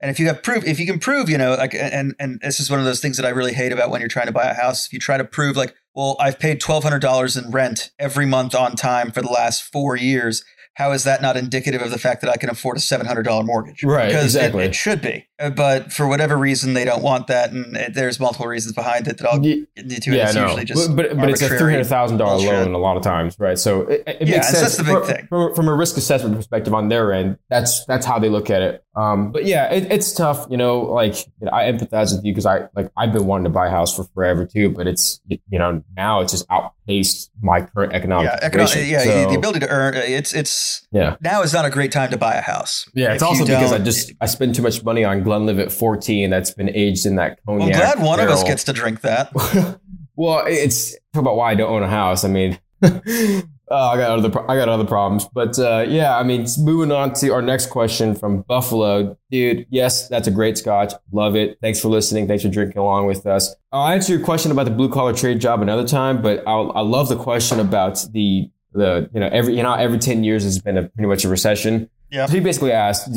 And 0.00 0.10
if 0.10 0.18
you 0.18 0.26
have 0.26 0.42
proof, 0.42 0.64
if 0.66 0.80
you 0.80 0.86
can 0.86 0.98
prove, 0.98 1.28
you 1.30 1.38
know, 1.38 1.54
like, 1.54 1.74
and 1.74 2.14
and 2.18 2.40
this 2.40 2.58
is 2.60 2.70
one 2.70 2.78
of 2.80 2.84
those 2.84 3.00
things 3.00 3.16
that 3.16 3.26
I 3.26 3.30
really 3.30 3.54
hate 3.54 3.72
about 3.72 3.90
when 3.90 4.00
you're 4.00 4.08
trying 4.08 4.26
to 4.26 4.32
buy 4.32 4.44
a 4.46 4.54
house. 4.54 4.86
If 4.86 4.92
you 4.92 4.98
try 4.98 5.16
to 5.16 5.24
prove, 5.24 5.56
like, 5.56 5.74
well, 5.94 6.16
I've 6.18 6.38
paid 6.38 6.60
twelve 6.60 6.82
hundred 6.82 7.02
dollars 7.02 7.36
in 7.36 7.50
rent 7.50 7.90
every 7.98 8.26
month 8.26 8.54
on 8.54 8.74
time 8.76 9.10
for 9.12 9.22
the 9.22 9.30
last 9.30 9.62
four 9.62 9.96
years. 9.96 10.44
How 10.80 10.92
is 10.92 11.04
that 11.04 11.20
not 11.20 11.36
indicative 11.36 11.82
of 11.82 11.90
the 11.90 11.98
fact 11.98 12.22
that 12.22 12.30
I 12.30 12.38
can 12.38 12.48
afford 12.48 12.78
a 12.78 12.80
seven 12.80 13.04
hundred 13.06 13.24
dollar 13.24 13.44
mortgage? 13.44 13.84
Right, 13.84 14.06
because 14.06 14.34
it- 14.34 14.38
exactly. 14.38 14.64
it, 14.64 14.74
should 14.74 15.02
be. 15.02 15.26
But 15.54 15.92
for 15.92 16.08
whatever 16.08 16.38
reason, 16.38 16.72
they 16.72 16.86
don't 16.86 17.02
want 17.02 17.26
that, 17.26 17.50
and 17.52 17.76
it, 17.76 17.92
there's 17.92 18.18
multiple 18.18 18.46
reasons 18.46 18.74
behind 18.74 19.06
it 19.06 19.18
that 19.18 19.26
I'll 19.28 19.38
get 19.38 19.68
into. 19.76 20.12
yeah, 20.12 20.24
it's 20.26 20.34
no, 20.34 20.44
usually 20.46 20.64
just 20.64 20.96
but 20.96 21.18
but, 21.18 21.28
it's 21.28 21.42
a 21.42 21.48
three 21.48 21.56
arbitrary 21.56 21.72
hundred 21.74 21.84
thousand 21.86 22.16
dollar 22.16 22.36
bullshit. 22.36 22.52
loan 22.52 22.72
a 22.74 22.78
lot 22.78 22.96
of 22.96 23.02
times, 23.02 23.36
right? 23.38 23.58
So 23.58 23.82
it, 23.82 24.04
it 24.06 24.28
Yeah, 24.28 24.36
makes 24.36 24.48
sense 24.48 24.60
that's 24.60 24.76
the 24.78 24.84
big 24.84 24.98
from, 24.98 25.06
thing. 25.06 25.26
From, 25.28 25.54
from 25.54 25.68
a 25.68 25.74
risk 25.74 25.98
assessment 25.98 26.34
perspective 26.36 26.72
on 26.72 26.88
their 26.88 27.12
end. 27.12 27.38
That's 27.50 27.84
that's 27.84 28.06
how 28.06 28.18
they 28.18 28.30
look 28.30 28.48
at 28.48 28.62
it. 28.62 28.82
Um, 28.96 29.32
but 29.32 29.44
yeah, 29.44 29.72
it, 29.72 29.90
it's 29.90 30.12
tough. 30.12 30.46
You 30.50 30.56
know, 30.56 30.80
like 30.80 31.14
you 31.40 31.46
know, 31.46 31.52
I 31.52 31.64
empathize 31.70 32.14
with 32.14 32.24
you 32.24 32.32
because 32.32 32.46
I 32.46 32.68
like 32.74 32.90
I've 32.96 33.12
been 33.12 33.26
wanting 33.26 33.44
to 33.44 33.50
buy 33.50 33.68
a 33.68 33.70
house 33.70 33.94
for 33.94 34.04
forever 34.14 34.46
too, 34.46 34.70
but 34.70 34.86
it's 34.86 35.20
you 35.28 35.58
know 35.58 35.82
now 35.96 36.20
it's 36.20 36.32
just 36.32 36.46
outpaced 36.50 37.30
my 37.42 37.62
current 37.62 37.92
economic 37.92 38.30
yeah, 38.30 38.38
economic, 38.42 38.74
yeah, 38.86 39.04
So, 39.04 39.30
the 39.30 39.36
ability 39.36 39.60
to 39.60 39.68
earn 39.68 39.94
it's 39.94 40.34
it's 40.34 40.69
yeah. 40.90 41.16
now 41.20 41.42
is 41.42 41.52
not 41.52 41.64
a 41.64 41.70
great 41.70 41.92
time 41.92 42.10
to 42.10 42.16
buy 42.16 42.34
a 42.34 42.40
house. 42.40 42.88
Yeah, 42.94 43.14
it's 43.14 43.22
If 43.22 43.26
you 43.26 43.28
also 43.28 43.44
because 43.46 43.72
I 43.72 43.78
just 43.78 44.12
I 44.20 44.26
spend 44.26 44.54
too 44.54 44.62
much 44.62 44.82
money 44.84 45.04
on 45.04 45.22
Glenlivet 45.22 45.72
14 45.72 46.30
that's 46.30 46.52
been 46.52 46.68
aged 46.70 47.06
in 47.06 47.16
that 47.16 47.38
I'm 47.48 47.58
glad 47.58 48.00
one 48.00 48.20
of 48.20 48.28
us 48.28 48.42
gets 48.42 48.64
to 48.64 48.72
drink 48.72 49.02
that. 49.02 49.32
well, 50.16 50.44
it's 50.46 50.96
about 51.14 51.36
why 51.36 51.52
I 51.52 51.54
don't 51.54 51.70
own 51.70 51.82
a 51.82 51.88
house. 51.88 52.24
I 52.24 52.28
mean, 52.28 52.58
oh, 52.82 53.42
I 53.70 53.96
got 53.96 54.18
other 54.18 54.30
pro- 54.30 54.46
I 54.48 54.56
got 54.56 54.68
other 54.68 54.84
problems, 54.84 55.26
but 55.32 55.58
uh, 55.58 55.84
yeah, 55.88 56.16
I 56.16 56.22
mean, 56.22 56.46
moving 56.58 56.92
on 56.92 57.12
to 57.14 57.30
our 57.30 57.42
next 57.42 57.66
question 57.66 58.14
from 58.14 58.42
Buffalo, 58.42 59.16
dude. 59.30 59.66
Yes, 59.70 60.08
that's 60.08 60.28
a 60.28 60.30
great 60.30 60.58
Scotch. 60.58 60.92
Love 61.12 61.36
it. 61.36 61.58
Thanks 61.60 61.80
for 61.80 61.88
listening. 61.88 62.26
Thanks 62.26 62.42
for 62.42 62.50
drinking 62.50 62.78
along 62.78 63.06
with 63.06 63.26
us. 63.26 63.54
I'll 63.72 63.88
answer 63.88 64.12
your 64.14 64.24
question 64.24 64.50
about 64.50 64.64
the 64.64 64.70
blue 64.70 64.90
collar 64.90 65.12
trade 65.12 65.40
job 65.40 65.62
another 65.62 65.86
time, 65.86 66.20
but 66.20 66.46
I'll, 66.46 66.72
I 66.74 66.80
love 66.80 67.08
the 67.08 67.16
question 67.16 67.60
about 67.60 68.04
the 68.12 68.50
the 68.72 69.10
you 69.12 69.20
know 69.20 69.28
every 69.32 69.56
you 69.56 69.62
know 69.62 69.74
every 69.74 69.98
ten 69.98 70.24
years 70.24 70.44
has 70.44 70.58
been 70.58 70.76
a 70.76 70.84
pretty 70.84 71.08
much 71.08 71.24
a 71.24 71.28
recession. 71.28 71.88
Yeah. 72.10 72.26
So 72.26 72.32
he 72.32 72.40
basically 72.40 72.72
asked, 72.72 73.16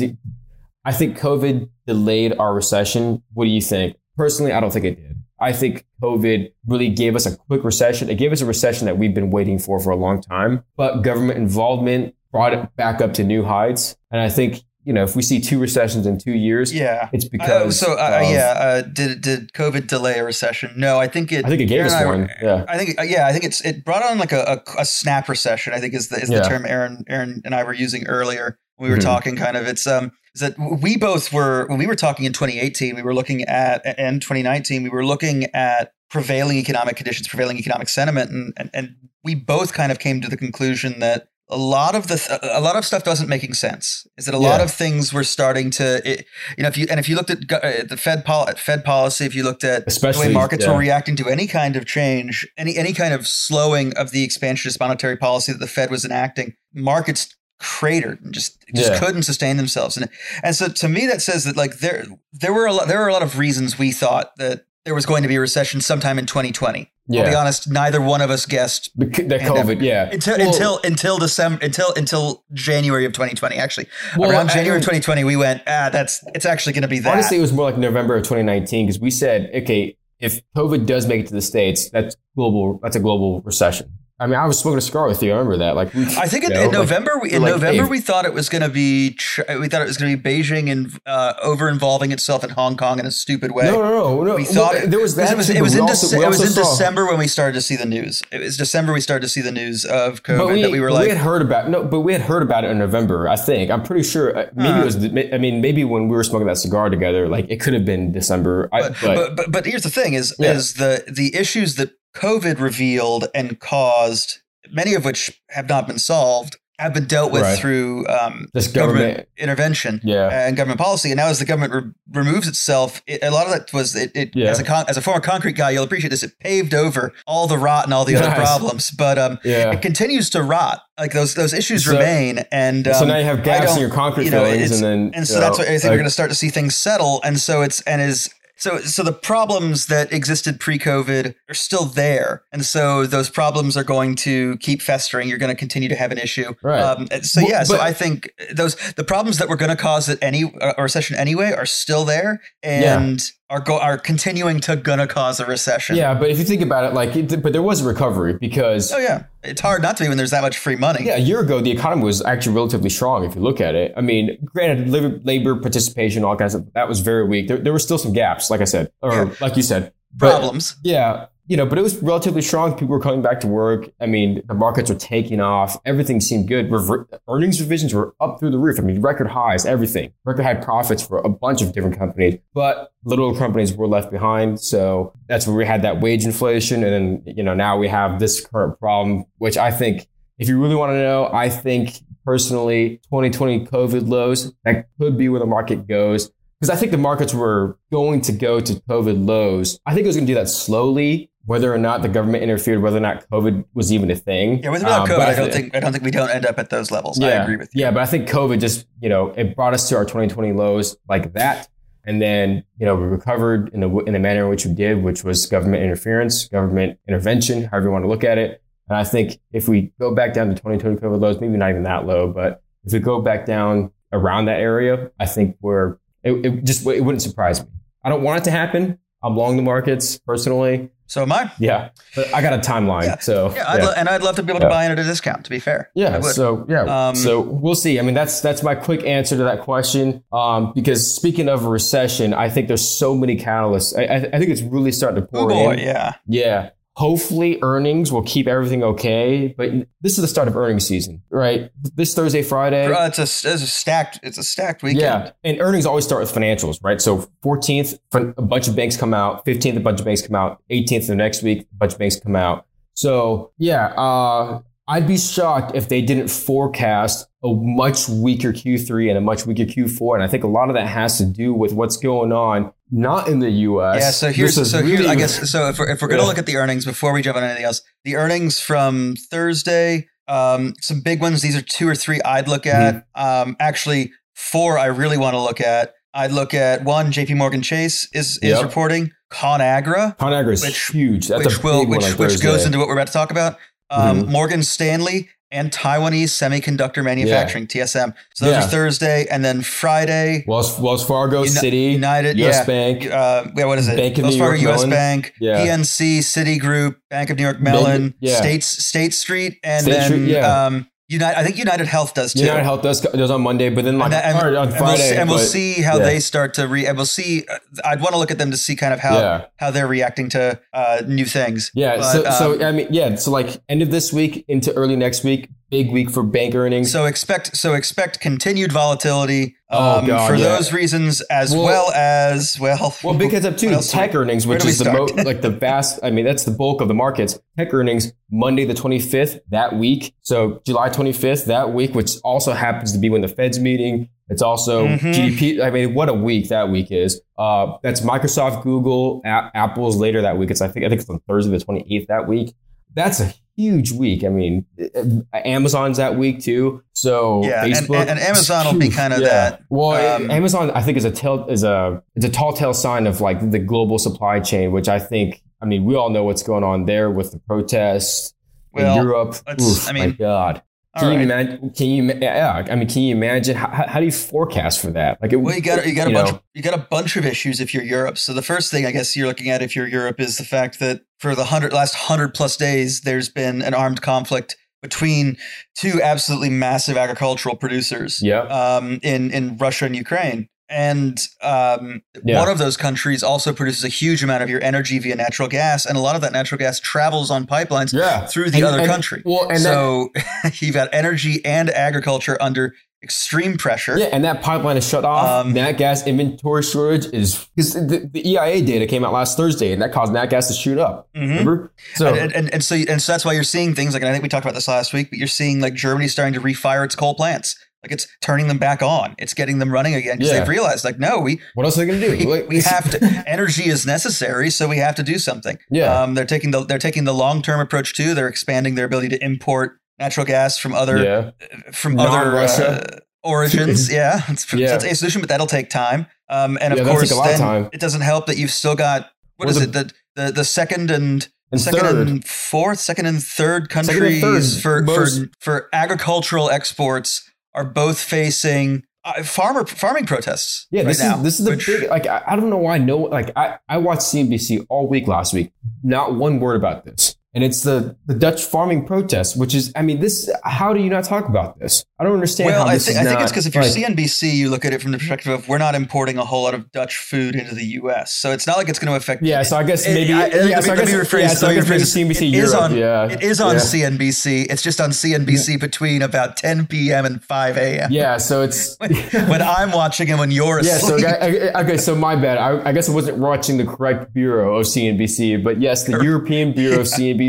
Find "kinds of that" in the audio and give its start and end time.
166.36-166.88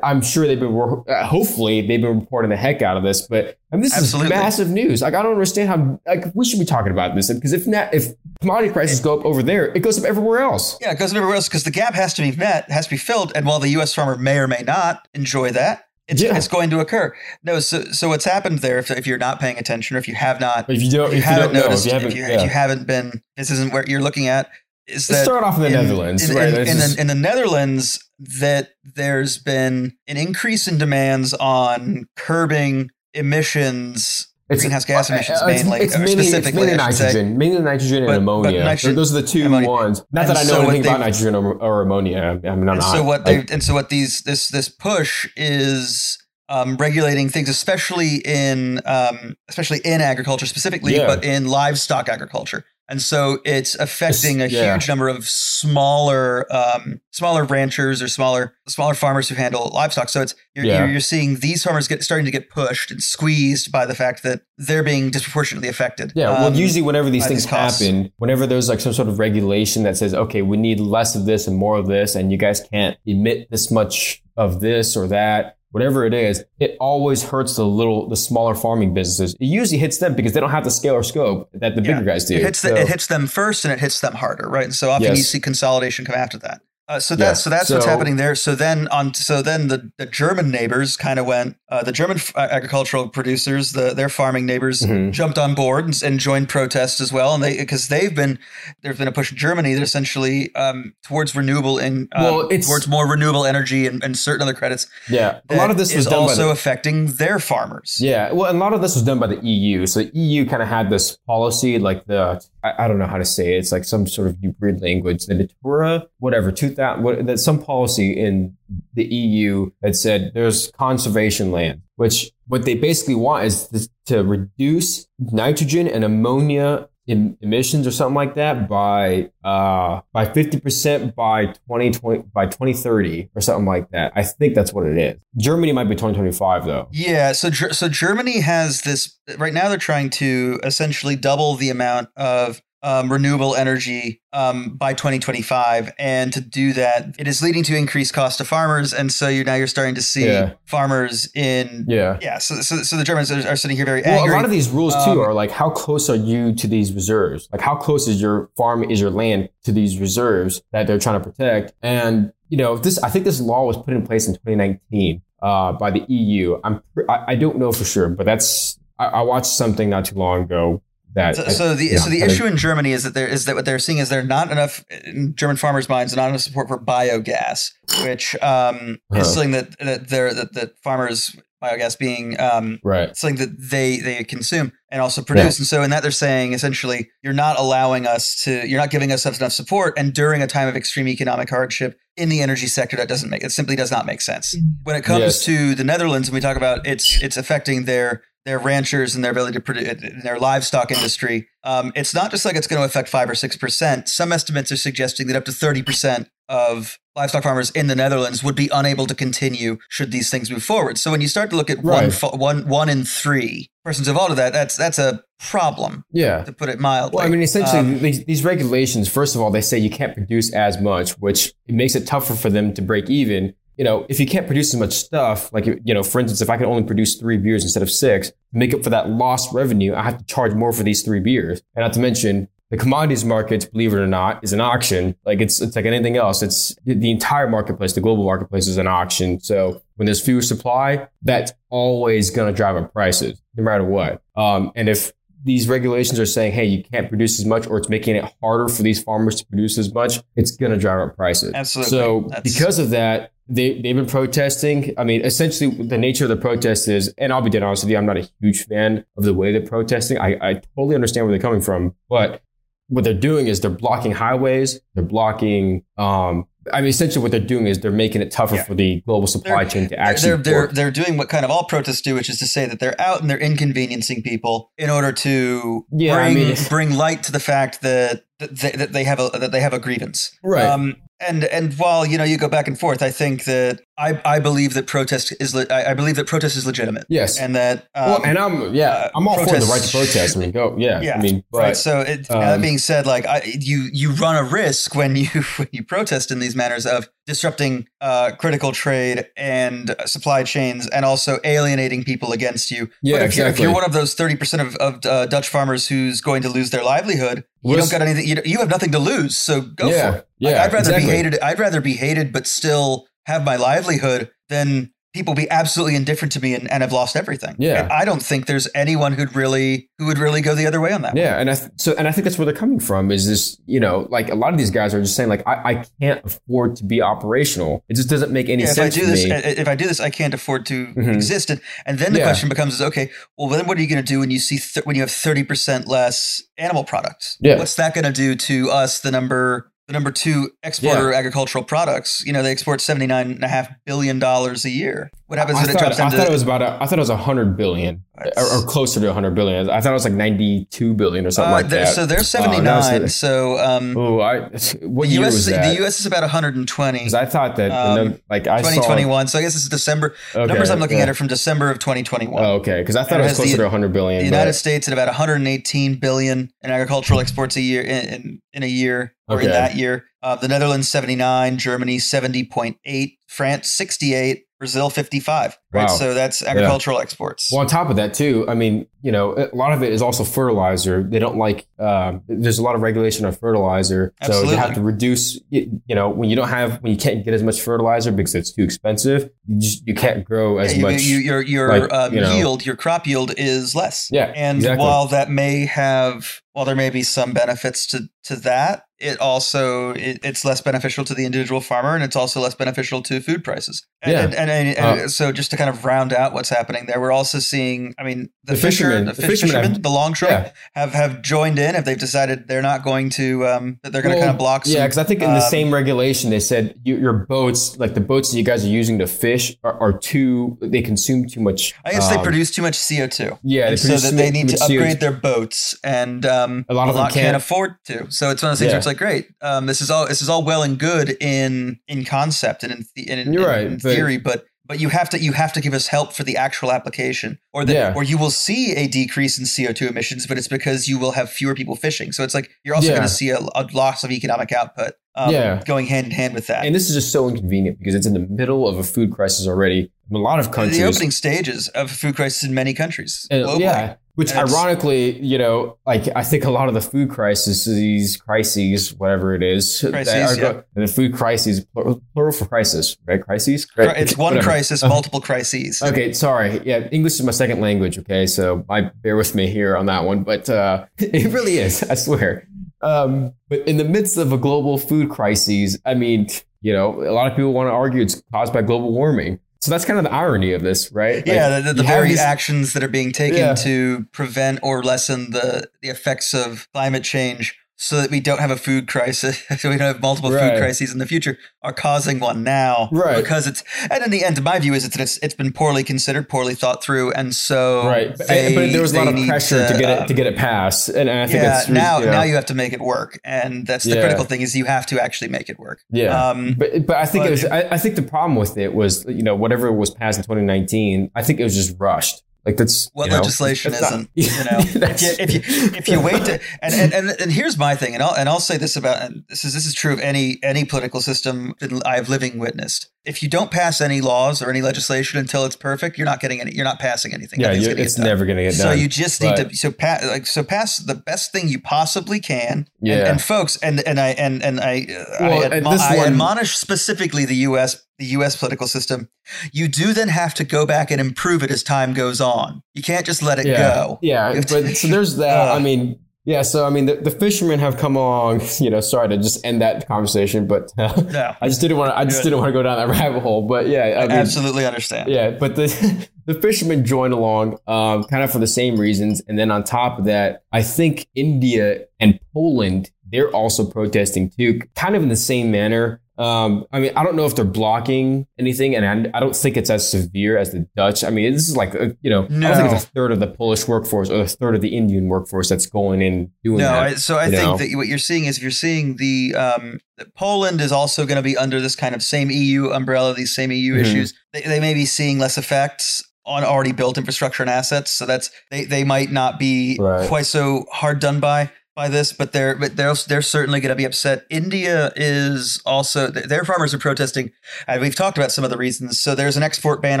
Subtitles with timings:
[0.02, 0.74] I'm sure they've been,
[1.08, 3.22] uh, hopefully, they've been reporting the heck out of this.
[3.22, 4.34] But I mean, this Absolutely.
[4.34, 5.02] is massive news.
[5.02, 6.00] Like, I don't understand how.
[6.06, 8.06] Like, we should be talking about this because if not, if
[8.40, 10.78] commodity prices go up over there, it goes up everywhere else.
[10.80, 12.90] yeah, it goes up everywhere else because the gap has to be met, has to
[12.90, 13.94] be filled, and while the U.S.
[13.94, 16.36] farmer may or may not enjoy that, it's, Yeah.
[16.36, 17.14] it's going to occur.
[17.42, 18.78] No, so so what's happened there?
[18.78, 21.12] If, if you're not paying attention, or if you have not, if you don't, if
[21.12, 22.36] you if you haven't don't know, noticed, if you haven't, if, you, yeah.
[22.36, 24.50] if you haven't been, this isn't where you're looking at.
[24.88, 26.48] Is Let's that start off in the in- Netherlands, in, right?
[26.54, 28.02] in, in the, in the Netherlands,
[28.40, 35.46] that there's been an increase in demands on curbing emissions, it's, greenhouse gas emissions uh,
[35.46, 38.64] mainly, It's or mainly, it's specifically, mainly nitrogen, mainly nitrogen and But- but ammonia.
[38.64, 39.68] nitrogen- Those are the two ammonia.
[39.68, 40.02] ones.
[40.10, 42.18] Not And that I know so anything about nitrogen or, or ammonia.
[42.22, 42.74] I mean, I'm not.
[42.76, 46.16] and so what like- they and so what these this this push is
[46.48, 51.06] um, regulating things, especially in um, especially in agriculture specifically, Yeah.
[51.06, 52.64] but in livestock agriculture.
[52.88, 54.72] And so it's affecting a yeah.
[54.74, 60.08] huge number of smaller um, smaller ranchers or smaller smaller farmers who handle livestock.
[60.08, 60.78] So it's you're, Yeah.
[60.80, 64.22] you're, you're seeing these farmers get starting to get pushed and squeezed by the fact
[64.22, 66.12] that they're being disproportionately affected.
[66.14, 69.18] Yeah, well, Um, usually whenever these things these happen, whenever there's like some sort of
[69.18, 72.38] regulation that says, okay, we need less of this and more of this, and you
[72.38, 77.56] guys can't emit this much of this or that, whatever it is, it always hurts
[77.56, 79.34] the little, the smaller farming businesses.
[79.34, 81.94] It usually hits them because they don't have the scale or scope that the Yeah.
[81.98, 82.36] bigger guys do.
[82.36, 84.64] It hits, the, So- it hits them first and it hits them harder, right?
[84.64, 86.60] And so often you see consolidation come after that.
[86.88, 87.26] Uh, so Yeah.
[87.26, 88.34] that's so that's what's happening there.
[88.34, 92.16] So then on so then the, the German neighbors kind of went uh, the German
[92.16, 95.12] f- agricultural producers the their farming neighbors Mhm.
[95.12, 98.38] jumped on board and, and joined protests as well and they because they've been
[98.82, 102.88] there's been a push in Germany that essentially um, towards renewable and um, Well, towards
[102.88, 104.86] more renewable energy and, and certain other credits.
[105.10, 107.98] yeah, a lot of this is also the, affecting their farmers.
[108.00, 109.86] Yeah, well, and a lot of this was done by the EU.
[109.86, 113.18] So the EU kind of had this policy, like the I, I don't know how
[113.18, 113.58] to say it.
[113.58, 117.04] It's like some sort of weird language, the Natura, whatever, two thousand.
[117.04, 118.56] What, that's some policy in
[118.94, 124.22] the EU that said there's conservation land, which what they basically want is this, to
[124.22, 132.24] reduce nitrogen and ammonia emissions or something like that by uh by 50% by 2020
[132.34, 134.12] by 2030 or something like that.
[134.14, 135.18] I think that's what it is.
[135.36, 136.88] Germany might be 2025 though.
[136.92, 139.68] Yeah, so so Germany has this right now.
[139.68, 146.32] They're trying to essentially double the amount of um, renewable energy um, by 2025, and
[146.32, 148.94] to do that, it is leading to increased cost to farmers.
[148.94, 150.52] And so you're now you're starting to see Yeah.
[150.64, 152.18] farmers in Yeah.
[152.22, 152.38] yeah.
[152.38, 154.32] So, so so the Germans are, are sitting here very Well, angry.
[154.32, 156.92] a lot of these rules too Um, are like how close are you to these
[156.92, 157.48] reserves?
[157.50, 161.20] Like how close is your farm, is your land to these reserves that they're trying
[161.20, 161.72] to protect?
[161.82, 165.72] And you know, this I think this law was put in place in 2019 uh,
[165.72, 166.60] by the EU.
[166.64, 170.16] I'm I, I don't know for sure, but that's I, I watched something not too
[170.16, 170.82] long ago
[171.14, 173.26] that So, I- so the yeah, so the kinda- issue in Germany is that there
[173.28, 176.40] is that what they're seeing is there not enough in German farmers' minds, not enough
[176.42, 177.70] support for biogas,
[178.04, 179.20] which um, Huh.
[179.20, 183.16] is something that that they're that, that farmers biogas being um, right.
[183.16, 185.58] something that they they consume and also produce.
[185.58, 189.10] And so in that they're saying essentially you're not allowing us to you're not giving
[189.10, 192.96] us enough support and during a time of extreme economic hardship in the energy sector
[192.96, 194.54] that doesn't make it simply does not make sense.
[194.84, 195.44] When it comes Yes.
[195.46, 199.32] to the Netherlands and we talk about it's it's affecting their their ranchers and their
[199.32, 201.46] ability to produce in their livestock industry.
[201.64, 204.08] Um, it's not just like it's going to affect five or six percent.
[204.08, 208.42] Some estimates are suggesting that up to thirty percent of livestock farmers in the Netherlands
[208.42, 210.96] would be unable to continue should these things move forward.
[210.96, 212.12] So when you start to look at one Right.
[212.12, 216.42] fo- one one in three persons involved with that, that's that's a problem Yeah.
[216.44, 217.16] to put it mildly.
[217.18, 220.14] Well, I mean, essentially, Um, these, these regulations, first of all, they say you can't
[220.14, 223.54] produce as much, which makes it tougher for them to break even.
[223.78, 226.50] You know, if you can't produce as much stuff, like, you know, for instance, if
[226.50, 229.94] I can only produce three beers instead of six, make up for that lost revenue,
[229.94, 231.62] I have to charge more for these three beers.
[231.74, 235.16] And not to mention, the commodities markets, believe it or not, is an auction.
[235.24, 236.42] Like it's it's like anything else.
[236.42, 239.40] It's the entire marketplace, the global marketplace is an auction.
[239.40, 244.22] So when there's fewer supply, that's always going to drive up prices, no matter what.
[244.36, 245.12] Um, and if
[245.44, 248.68] these regulations are saying, hey, you can't produce as much, or it's making it harder
[248.68, 251.52] for these farmers to produce as much, it's going to drive up prices.
[251.54, 251.90] Absolutely.
[251.90, 254.92] So That's- because of that, they, they've been protesting.
[254.98, 257.90] I mean, essentially, the nature of the protest is, and I'll be dead honest with
[257.90, 260.18] you, I'm not a huge fan of the way they're protesting.
[260.18, 262.42] I, I totally understand where they're coming from, but
[262.88, 265.84] what they're doing is they're blocking highways, they're blocking.
[265.96, 268.64] Um, I mean, essentially, what they're doing is they're making it tougher Yeah.
[268.64, 270.28] for the global supply They're- chain to actually.
[270.30, 270.72] they're they're work.
[270.72, 273.20] they're doing what kind of all protests do, which is to say that they're out
[273.20, 277.40] and they're inconveniencing people in order to Yeah, I bring mean- bring light to the
[277.40, 280.30] fact that that they, that they have a that they have a grievance.
[280.42, 280.64] Right.
[280.64, 284.20] Um, and and while you know you go back and forth, I think that I,
[284.24, 287.04] I believe that protest is le- I, I believe that protest is legitimate.
[287.08, 287.38] Yes.
[287.38, 290.36] And that um, well, and I'm yeah, uh, I'm all for the right to protest.
[290.36, 291.00] I mean, go yeah.
[291.00, 291.76] Yeah, I mean, but right.
[291.76, 295.26] So it, that um, being said, like I, you you run a risk when you
[295.56, 301.04] when you protest in these manners of disrupting uh, critical trade and supply chains, and
[301.04, 302.88] also alienating people against you.
[303.02, 305.48] Yeah, but if, you're, if you're one of those thirty percent of, of uh, Dutch
[305.48, 308.26] farmers who's going to lose their livelihood, you don't got anything.
[308.28, 310.28] You, you have nothing to lose, so go Yeah, for it.
[310.38, 311.10] yeah, Like, I'd rather exactly.
[311.10, 311.40] be hated.
[311.40, 316.40] I'd rather be hated, but still have my livelihood then people be absolutely indifferent to
[316.40, 317.56] me and, and have lost everything.
[317.58, 317.88] Yeah.
[317.90, 321.00] I don't think there's anyone who'd really who would really go the other way on
[321.02, 321.14] that.
[321.14, 321.16] one.
[321.22, 323.10] Yeah, and I th- so and I think that's where they're coming from.
[323.10, 325.54] Is this you know like a lot of these guys are just saying like I,
[325.72, 327.84] I can't afford to be operational.
[327.88, 329.30] It just doesn't make any Yeah, if I sense do to this, me.
[329.32, 331.14] if I do this, I can't afford to Mhm.
[331.14, 331.50] exist.
[331.50, 332.26] And, and then the Yeah.
[332.26, 334.58] question becomes: is okay, well, then what are you going to do when you see
[334.58, 337.36] th- when you have thirty percent less animal products?
[337.40, 337.56] Yeah.
[337.58, 341.64] what's that going to do to us, the number the number two exporter of agricultural
[341.64, 342.22] products?
[342.24, 345.10] You know, they export seventy nine and a half billion dollars a year.
[345.28, 346.16] What happens I when it thought, drops I down to?
[346.16, 349.12] thought it was about a, I thought it was hundred billion or, or closer to
[349.12, 349.68] hundred billion.
[349.68, 351.88] I thought it was like ninety two billion or something uh, like that.
[351.94, 352.64] So they're seventy-nine.
[352.64, 353.02] nine.
[353.02, 354.40] the- so um, Oh, I
[354.80, 355.76] what the year US was that?
[355.76, 357.00] the US is about one hundred and twenty.
[357.00, 357.10] and twenty.
[357.10, 359.26] 'Cause I thought that Um, and like I 2021.
[359.28, 360.14] So I guess it's December.
[360.34, 361.02] Okay, Numbers I'm looking yeah.
[361.02, 362.42] at are from December of 2021.
[362.42, 364.24] Oh, okay, because I thought And it it was closer the- to hundred billion.
[364.24, 368.42] the but- United States at about 118 billion in agricultural exports a year in, in,
[368.54, 370.04] in a year or in that year.
[370.22, 375.58] Uh, the Netherlands 79, Germany 70.8, France 68, Brazil 55.
[375.72, 375.86] Right, Wow.
[375.88, 377.50] so that's agricultural exports.
[377.52, 380.00] Well, on top of that, too, I mean, you know, a lot of it is
[380.02, 381.02] also fertilizer.
[381.02, 381.66] They don't like.
[381.78, 384.54] Um, there's a lot of regulation on fertilizer, so Absolutely.
[384.54, 385.38] you have to reduce.
[385.50, 388.34] You you know, when you don't have, when you can't get as much fertilizer because
[388.34, 391.02] it's too expensive, you just you can't grow as Yeah, you- much.
[391.02, 394.08] you- your your like, um, you know- yield, your crop yield is less.
[394.10, 394.84] Yeah, and exactly.
[394.84, 399.92] while that may have, while there may be some benefits to to that, it also
[399.92, 403.44] it, it's less beneficial to the individual farmer, and it's also less beneficial to food
[403.44, 403.86] prices.
[404.02, 404.22] And, Yeah.
[404.24, 407.12] and, and, and, Uh, so just to kind of round out what's happening there, we're
[407.12, 407.94] also seeing.
[407.98, 410.52] I mean, the, The fisher, fishermen- the, the fishermen fishermen, the longshoremen yeah.
[410.74, 411.74] have have joined in.
[411.76, 414.38] If they've decided they're not going to, um, that they're going to Well, kind of
[414.38, 414.66] block.
[414.66, 417.78] Some, yeah, because I think in the um, same regulation they said you, your boats,
[417.78, 420.58] like the boats that you guys are using to fish, are, are too.
[420.60, 421.60] They consume too much.
[421.84, 423.38] I guess they um, produce too much CO two.
[423.42, 424.76] Yeah, they so that they need to CO2.
[424.78, 427.14] upgrade their boats, and um, A lot of them can't.
[427.14, 427.36] can't.
[427.36, 428.06] afford to.
[428.10, 428.72] So it's one of those things Yeah.
[428.74, 431.78] where it's like, great, um, this is all this is all well and good in
[431.88, 435.32] in concept and in, the, in, right, in theory, but but you have to you
[435.32, 437.92] have to give us help for the actual application, or that Yeah.
[437.96, 441.12] or you will see a decrease in CO two emissions, but it's because you will
[441.12, 442.12] have fewer people fishing.
[442.12, 442.96] So it's like you're also Yeah.
[442.96, 444.92] going to see a, a loss of economic output.
[445.14, 445.62] Um, Yeah.
[445.64, 446.64] going hand in hand with that.
[446.66, 449.46] And this is just so inconvenient because it's in the middle of a food crisis
[449.48, 449.90] already.
[450.10, 453.26] In a lot of countries, the opening stages of a food crisis in many countries.
[453.32, 453.60] Globally.
[453.60, 457.64] yeah, which And ironically, you know, like I think a lot of the food crises,
[457.64, 462.96] these crises, whatever it is, Crises, are go- the food crises, plural, plural for crisis,
[463.06, 463.22] right?
[463.22, 463.64] Crises.
[463.64, 464.50] Cri- it's one Whatever.
[464.50, 465.80] crisis, Uh, multiple crises.
[465.80, 466.60] Okay, sorry.
[466.64, 467.96] Yeah, English is my second language.
[467.98, 471.84] Okay, so I bear with me here on that one, but uh, it really is.
[471.84, 472.48] I swear.
[472.82, 476.26] Um, but in the midst of a global food crisis, I mean,
[476.60, 479.38] you know, a lot of people want to argue it's caused by global warming.
[479.60, 481.16] So that's kind of the irony of this, right?
[481.16, 483.54] Like, Yeah, the, the, the very these- actions that are being taken Yeah.
[483.54, 488.50] to prevent or lessen the, the effects of climate change so that we don't have
[488.50, 490.50] a food crisis, so we don't have multiple Right.
[490.50, 492.88] food crises in the future, are causing one now.
[492.90, 493.16] Right.
[493.22, 496.28] Because it's, and in the end, my view is it's, it's, it's been poorly considered,
[496.28, 497.12] poorly thought through.
[497.12, 497.86] And so.
[497.86, 500.14] right but, they- but there was a lot of pressure to, get it um, to
[500.14, 502.54] get it passed and, i think yeah, it's now you know, now you have to
[502.54, 504.00] make it work, and that's the Yeah.
[504.02, 505.80] critical thing is you have to actually make it work.
[505.90, 508.58] yeah Um, but but i think but- it was I, I think the problem with
[508.58, 512.22] it was you know whatever was passed in 2019 i think it was just rushed
[512.46, 514.10] like that's what you legislation it's not- isn't.
[514.14, 515.40] You know, if you, if you
[515.78, 518.40] if you wait to and, and and and here's my thing, and I'll and I'll
[518.40, 521.82] say this about and this is this is true of any any political system that
[521.86, 522.88] I've living witnessed.
[523.04, 526.40] If you don't pass any laws or any legislation until it's perfect, you're not getting
[526.42, 526.54] any.
[526.54, 527.40] You're not passing anything.
[527.40, 528.06] yeah Nothing's you, gonna it's done.
[528.06, 530.94] never gonna get So you just need But- to so pass like so pass the
[530.94, 532.52] best thing you possibly can.
[532.52, 533.10] And, Yeah.
[533.10, 535.96] and folks and and I and and I uh, Well, I, and admo- this I
[535.96, 537.82] one- admonish specifically the U.S.
[537.98, 538.36] the U.S.
[538.36, 539.08] political system.
[539.52, 542.62] You do then have to go back and improve it as time goes on.
[542.74, 543.98] You can't just let it yeah go.
[544.02, 545.56] yeah to- but so there's that Ugh.
[545.60, 549.08] i mean yeah so i mean the, the fishermen have come along you know sorry
[549.08, 551.34] to just end that conversation but uh, No.
[551.40, 553.46] i just didn't want to i just didn't want to go down that rabbit hole
[553.48, 555.08] but yeah i mean Absolutely understand.
[555.10, 559.38] Yeah, but the the fishermen joined along, um, kind of for the same reasons, and
[559.38, 564.94] then on top of that, I think India and Poland they're also protesting too, kind
[564.94, 566.02] of in the same manner.
[566.18, 569.56] Um, I mean, I don't know if they're blocking anything, and I, I don't think
[569.56, 571.04] it's as severe as the Dutch.
[571.04, 572.74] I mean, this is like a, you know, I don't think No.
[572.74, 575.66] it's a third of the Polish workforce or a third of the Indian workforce that's
[575.66, 576.82] going in doing No, that.
[576.82, 577.56] I, so I think know?
[577.56, 579.78] that what you're seeing is if you're seeing the um,
[580.16, 583.52] Poland is also going to be under this kind of same EU umbrella, these same
[583.52, 583.80] EU Mhm.
[583.80, 584.14] issues.
[584.32, 588.30] They, they may be seeing less effects on already built infrastructure and assets, so that's
[588.50, 590.06] they, they might not be Right.
[590.08, 593.76] quite so hard done by by this, but they're but they're they're certainly going to
[593.76, 594.26] be upset.
[594.30, 597.30] India is also their farmers are protesting,
[597.68, 598.98] and we've talked about some of the reasons.
[598.98, 600.00] So there's an export ban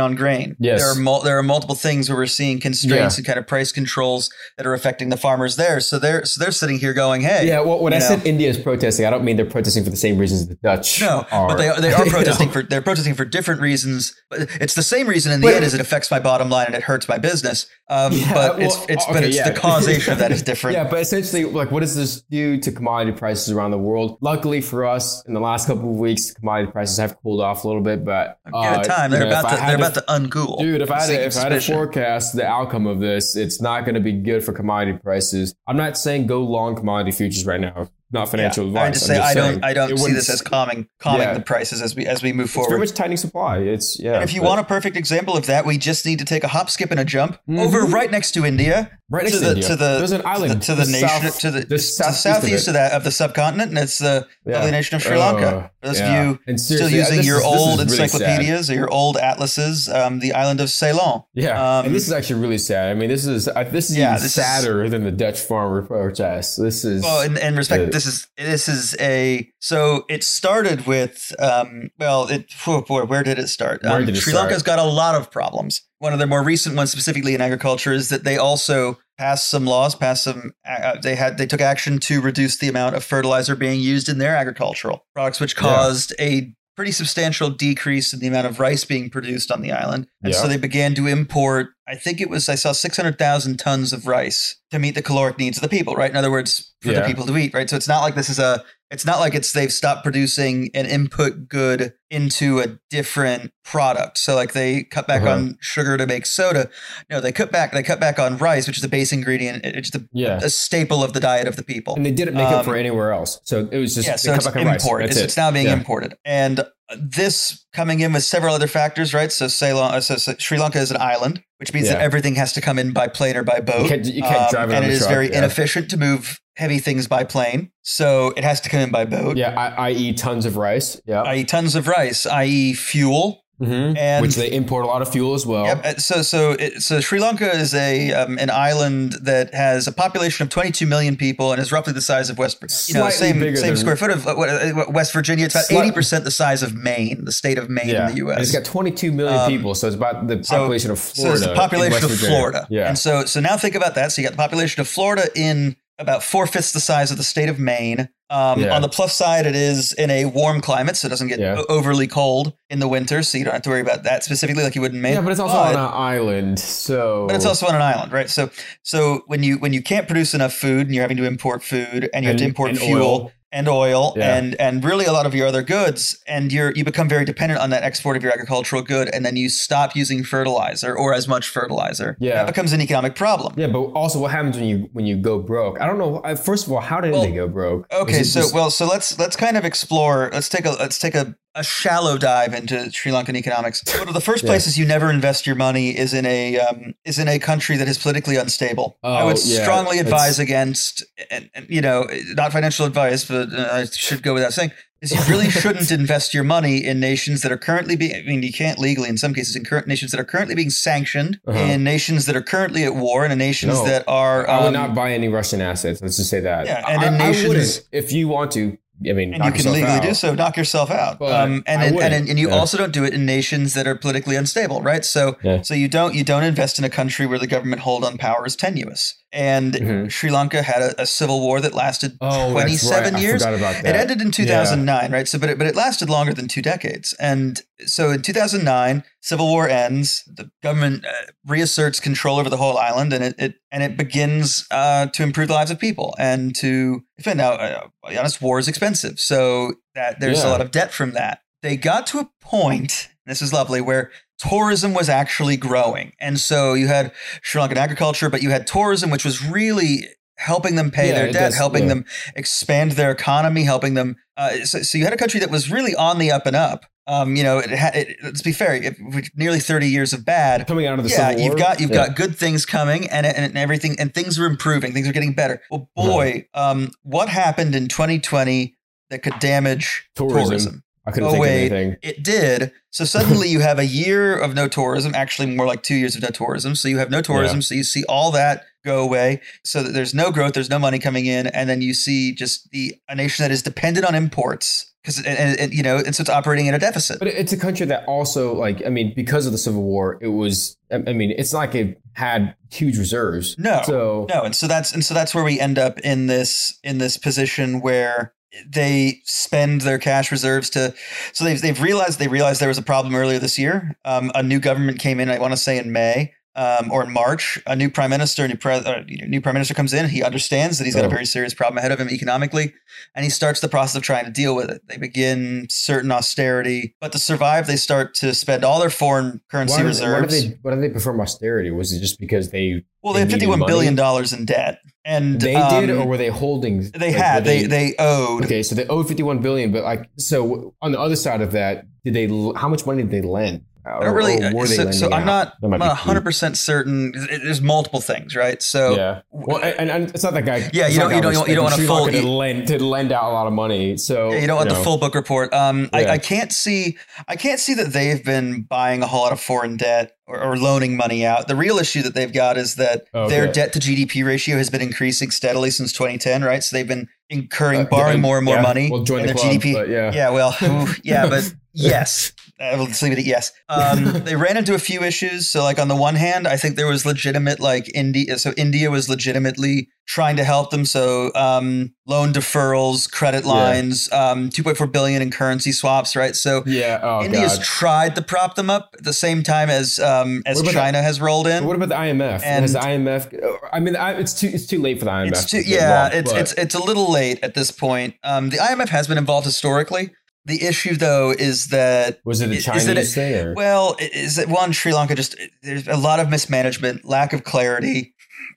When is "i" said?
7.92-7.96, 9.06-9.10, 30.90-31.00, 31.36-31.40, 38.88-38.90, 39.22-39.32, 39.64-39.74, 62.90-62.94, 63.48-63.64, 91.88-91.96, 92.48-92.54, 129.58-129.90, 185.80-185.86, 199.02-199.22, 203.72-203.84, 208.16-208.22, 214.50-214.58, 217.02-217.06, 219.08-219.12, 221.82-221.86, 281.08-281.10, 298.84-298.90, 300.92-300.96, 301.06-301.12, 315.30-315.38, 343.96-344.04, 355.92-356.02, 356.12-356.18, 357.26-357.36, 372.60-372.76, 376.48-376.56, 393.72-393.80, 393.96-394.14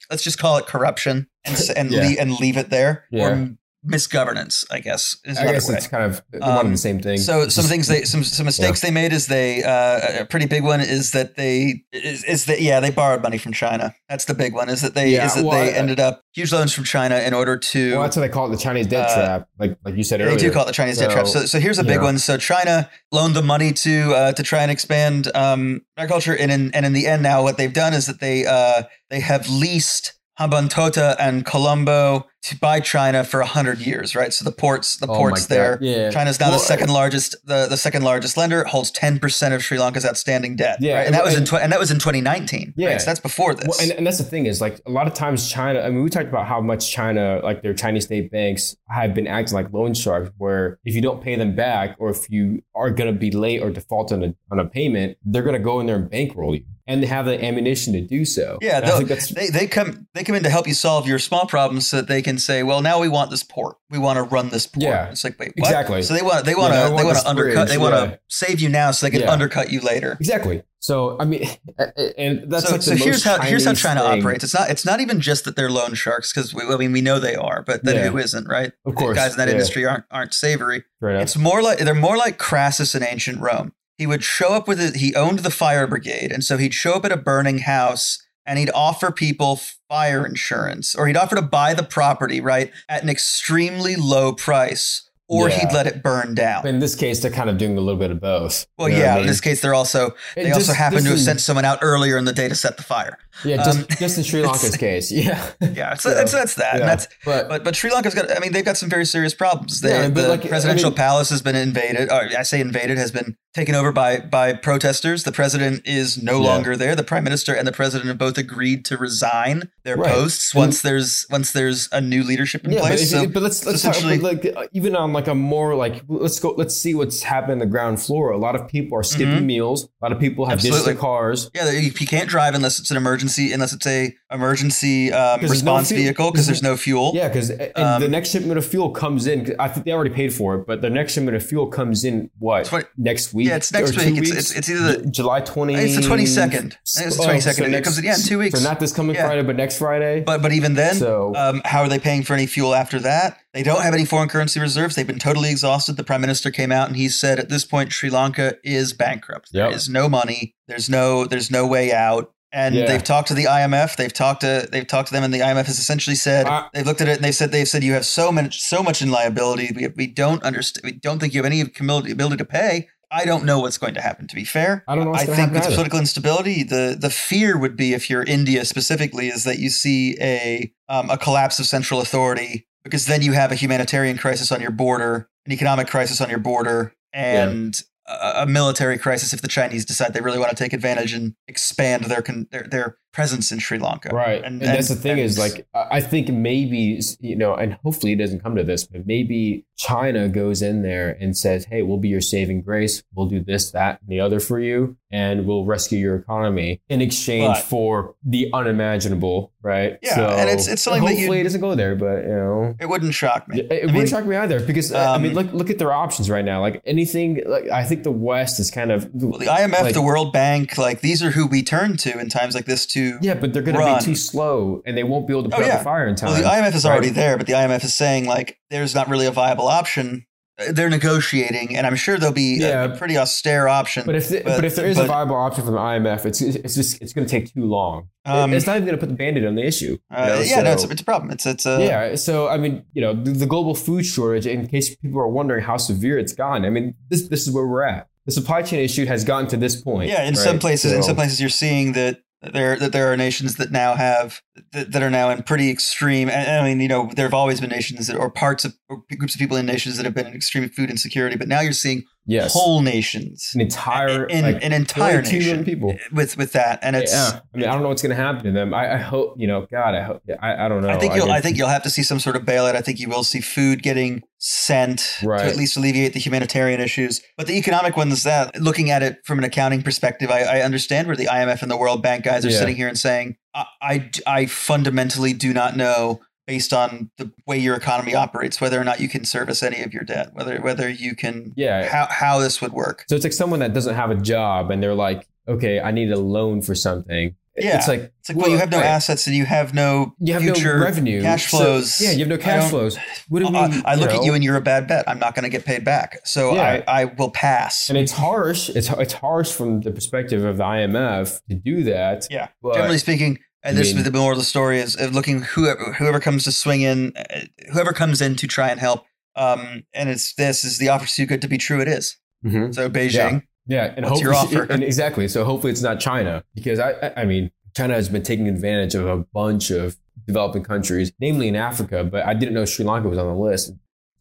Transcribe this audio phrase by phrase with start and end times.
[0.09, 2.01] Let's just call it corruption and and, Yeah.
[2.07, 3.27] lea- and leave it there, Yeah.
[3.27, 3.49] or
[3.85, 4.65] misgovernance.
[4.71, 5.75] I guess is I guess way.
[5.75, 7.17] it's kind of one Um, and the same thing.
[7.17, 10.63] So some things they some some mistakes they made is they uh, a pretty big
[10.63, 13.95] one is that they is, is that yeah they borrowed money from China.
[14.09, 16.23] That's the big one is that they Yeah, is that well, they I- ended up
[16.33, 18.87] huge loans from China in order to Well, that's what they call it, the Chinese
[18.87, 19.47] debt uh, trap.
[19.59, 20.35] Like like you said earlier.
[20.35, 21.27] They do call it the Chinese debt trap.
[21.27, 22.03] So, So, so here's a big yeah.
[22.03, 22.17] one.
[22.19, 26.71] So China loaned the money to uh, to try and expand um, agriculture, and in
[26.75, 30.13] and in the end, now what they've done is that they uh, they have leased
[30.39, 32.27] Hambantota and Colombo
[32.59, 34.33] by China for hundred years, right?
[34.33, 35.77] So the ports the Oh ports there.
[35.81, 36.09] Yeah.
[36.09, 39.63] China's now Well, the second largest the, the second largest lender, holds ten percent of
[39.63, 40.77] Sri Lanka's outstanding debt.
[40.81, 41.05] Yeah, right?
[41.05, 42.73] and that was in and- tw- and that was in 2019.
[42.75, 42.89] Yeah.
[42.89, 42.99] right?
[43.01, 43.67] so that's before this.
[43.67, 45.81] Well, and, and that's the thing is like a lot of times China.
[45.81, 49.27] I mean, we talked about how much China, like their Chinese state banks, have been
[49.27, 52.89] acting like loan sharks, where if you don't pay them back, or if you are
[52.89, 55.79] going to be late or default on a on a payment, they're going to go
[55.79, 58.57] in there and bankroll you, and they have the ammunition to do so.
[58.61, 60.73] Yeah, And I they'll- think that's they they come they come in to help you
[60.73, 63.77] solve your small problems so that they can say, well, now we want this port.
[63.89, 64.83] We want to run this port.
[64.83, 65.67] Yeah, it's like wait, what?
[65.67, 66.01] exactly.
[66.03, 67.53] So they want they want to I they want to undercut.
[67.55, 68.15] bridge, They want to yeah.
[68.29, 69.31] save you now so they can Yeah.
[69.31, 70.17] undercut you later.
[70.19, 70.63] exactly.
[70.79, 71.47] So I mean,
[72.17, 74.19] and that's so like the so here's most how here's how China thing.
[74.21, 74.43] operates.
[74.43, 77.01] It's not it's not even just that they're loan sharks because we I mean we
[77.01, 78.07] know they are, but then Yeah.
[78.09, 78.71] who isn't, right?
[78.85, 79.53] Of course, guys in that yeah.
[79.53, 80.83] industry aren't aren't savory.
[80.99, 81.17] Right.
[81.21, 83.73] It's more like they're more like Crassus in ancient Rome.
[83.97, 84.95] He would show up with it.
[84.95, 88.17] He owned the fire brigade, and so he'd show up at a burning house
[88.51, 93.01] and he'd offer people fire insurance, or he'd offer to buy the property right at
[93.01, 95.59] an extremely low price, or Yeah.
[95.59, 96.67] he'd let it burn down.
[96.67, 98.65] in this case, they're kind of doing a little bit of both.
[98.77, 99.15] well, You know yeah.
[99.15, 101.63] I In this case, they're also they also happen to have just in- sent someone
[101.63, 103.17] out earlier in the day to set the fire.
[103.45, 105.41] Yeah, just, um, just in Sri Lanka's case, yeah.
[105.61, 106.79] Yeah, so So, that's that's that.
[106.79, 106.85] yeah.
[106.85, 108.29] That's but, But but Sri Lanka's got.
[108.35, 109.79] I mean, they've got some very serious problems.
[109.79, 112.11] They, Yeah, the like, I presidential mean- palace has been invaded.
[112.11, 115.23] Or I say invaded has been taken over by by protesters.
[115.23, 116.47] The president is no Yeah.
[116.47, 116.95] longer there.
[116.95, 120.11] The prime minister and the president have both agreed to resign their Right.
[120.13, 123.01] posts And- once there's once there's a new leadership in yeah, place.
[123.01, 126.39] if, So but let's let's talk like uh, even on like a more like let's
[126.39, 128.31] go let's see what's happening on the ground floor.
[128.31, 129.85] A lot of people are skipping meals.
[130.01, 130.67] A lot of people have Mm-hmm.
[130.67, 130.93] Absolutely.
[130.93, 131.49] their cars.
[131.55, 135.47] yeah, you, you can't drive unless it's an emergency, unless it's a emergency um, no
[135.49, 136.01] response fuel.
[136.03, 137.11] vehicle because there's no fuel.
[137.13, 139.55] Yeah, because the Um, next shipment of fuel comes in.
[139.59, 142.29] I think they already paid for it, but the next shipment of fuel comes in
[142.39, 143.40] what Twen- next week?
[143.43, 144.17] Yeah, it's next week.
[144.17, 145.75] It's, it's it's either the July twenty.
[145.75, 146.75] It's the 22nd.
[146.81, 147.73] It's the 22nd.
[147.73, 148.59] It comes in- yeah, in two weeks.
[148.59, 149.25] So not this coming Yeah.
[149.25, 150.21] Friday, but next Friday.
[150.21, 153.37] But but even then, So- um, how are they paying for any fuel after that?
[153.53, 154.95] They don't have any foreign currency reserves.
[154.95, 155.97] They've been totally exhausted.
[155.97, 159.51] The prime minister came out and he said, at this point, Sri Lanka is bankrupt.
[159.51, 159.75] There Yep.
[159.75, 160.55] is no money.
[160.67, 162.31] There's no there's no way out.
[162.53, 162.85] And Yeah.
[162.85, 163.95] they've talked to the IMF.
[163.95, 166.85] They've talked to they've talked to them, and the IMF has essentially said Uh, they've
[166.85, 169.09] looked at it and they've said they've said you have so much so much in
[169.09, 169.71] liability.
[169.73, 170.83] We, we don't understand.
[170.83, 172.89] We don't think you have any ability to pay.
[173.11, 174.27] I don't know what's going to happen.
[174.27, 175.75] To be fair, I don't know what's I gonna think happen with either.
[175.75, 180.17] political instability, the the fear would be if you're India specifically, is that you see
[180.21, 184.61] a um, a collapse of central authority because then you have a humanitarian crisis on
[184.61, 189.47] your border, an economic crisis on your border, and a, a military crisis if the
[189.47, 193.51] Chinese decide they really want to take advantage and expand their con- their, their presence
[193.51, 194.09] in Sri Lanka.
[194.09, 194.43] Right.
[194.43, 198.17] And, and that's the thing is like, I think maybe, you know, and hopefully it
[198.17, 202.09] doesn't come to this, but maybe China goes in there and says, hey, we'll be
[202.09, 203.03] your saving grace.
[203.13, 207.01] We'll do this, that, and the other for you, and we'll rescue your economy in
[207.01, 209.97] exchange but, for the unimaginable, right?
[210.01, 210.15] Yeah.
[210.15, 212.75] So, and it's, it's something hopefully that it doesn't go there, but, you know.
[212.79, 213.59] It wouldn't shock me.
[213.59, 215.79] It, it wouldn't mean, shock me either because, um, I mean, um, look, look at
[215.79, 216.61] their options right now.
[216.61, 219.09] Like anything, like I think the West is kind of.
[219.13, 222.29] Well, the IMF, like, the World Bank, like these are who we turn to in
[222.29, 223.00] times like this to.
[223.21, 225.59] Yeah, but they're going to be too slow and they won't be able to put
[225.59, 225.73] oh, yeah.
[225.73, 226.31] out the fire in time.
[226.31, 226.91] Well, the IMF is right?
[226.91, 230.25] already there, but the IMF is saying like there's not really a viable option
[230.69, 232.83] they're negotiating, and I'm sure there'll be yeah.
[232.83, 234.05] a, a, pretty austere option.
[234.05, 236.25] But if the, but, but, if there is but, a viable option from the IMF,
[236.25, 238.09] it's it's just it's going to take too long.
[238.25, 239.97] Um, it's not even going to put the band-aid on the issue.
[240.11, 240.39] Uh, know?
[240.39, 241.31] yeah, so, no, it's, it's a problem.
[241.31, 242.15] It's it's a yeah.
[242.15, 244.45] So I mean, you know, the, the, global food shortage.
[244.45, 247.65] In case people are wondering how severe it's gone, I mean, this this is where
[247.65, 248.07] we're at.
[248.25, 250.09] The supply chain issue has gotten to this point.
[250.09, 250.37] Yeah, in right?
[250.37, 253.71] some places, so, in some places, you're seeing that there that there are nations that
[253.71, 256.29] now have that, that are now in pretty extreme.
[256.29, 259.35] I mean, you know, there have always been nations that, or parts of or groups
[259.35, 262.03] of people in nations that have been in extreme food insecurity, but now you're seeing
[262.25, 262.53] yes.
[262.53, 267.13] whole nations, an entire, in, like, an entire nation people with with that, and it's.
[267.13, 268.73] Yeah, I mean, I don't know what's going to happen to them.
[268.73, 270.21] I, I, hope, you know, God, I hope.
[270.41, 270.89] I, I don't know.
[270.89, 271.31] I think you'll.
[271.31, 272.75] I, I, think you'll have to see some sort of bailout.
[272.75, 275.43] I think you will see food getting sent right.
[275.43, 277.21] to at least alleviate the humanitarian issues.
[277.37, 281.07] But the economic ones, that looking at it from an accounting perspective, I, I understand
[281.07, 282.57] where the IMF and the World Bank guys are yeah.
[282.57, 287.57] sitting here and saying, I, I, I fundamentally do not know based on the way
[287.57, 290.89] your economy operates, whether or not you can service any of your debt, whether whether
[290.89, 293.05] you can yeah how, how this would work.
[293.07, 296.11] So it's like someone that doesn't have a job and they're like, okay, I need
[296.11, 297.35] a loan for something.
[297.57, 298.85] Yeah, it's like it's like well, well you have no right.
[298.85, 301.95] assets and you have no you have future no revenue, cash flows.
[301.95, 302.97] So, yeah, you have no cash flows.
[303.27, 303.57] What do we?
[303.57, 304.19] I, I look know?
[304.19, 305.07] at you and you're a bad bet.
[305.07, 306.83] I'm not going to get paid back, so yeah.
[306.87, 307.89] I, I will pass.
[307.89, 308.69] And it's harsh.
[308.69, 312.25] It's it's harsh from the perspective of the IMF to do that.
[312.31, 316.19] Yeah, generally speaking, and this is the moral of the story is looking whoever whoever
[316.19, 317.41] comes to swing in, uh,
[317.71, 319.05] whoever comes in to try and help.
[319.35, 321.81] Um, and it's this is the offer too good to be true.
[321.81, 322.17] It is.
[322.45, 322.71] Mm-hmm.
[322.71, 323.93] So Beijing, yeah, yeah.
[323.95, 324.63] and what's your offer?
[324.63, 325.27] And exactly.
[325.27, 329.05] So hopefully it's not China because I, I mean, China has been taking advantage of
[329.05, 332.03] a bunch of developing countries, namely in Africa.
[332.03, 333.73] But I didn't know Sri Lanka was on the list.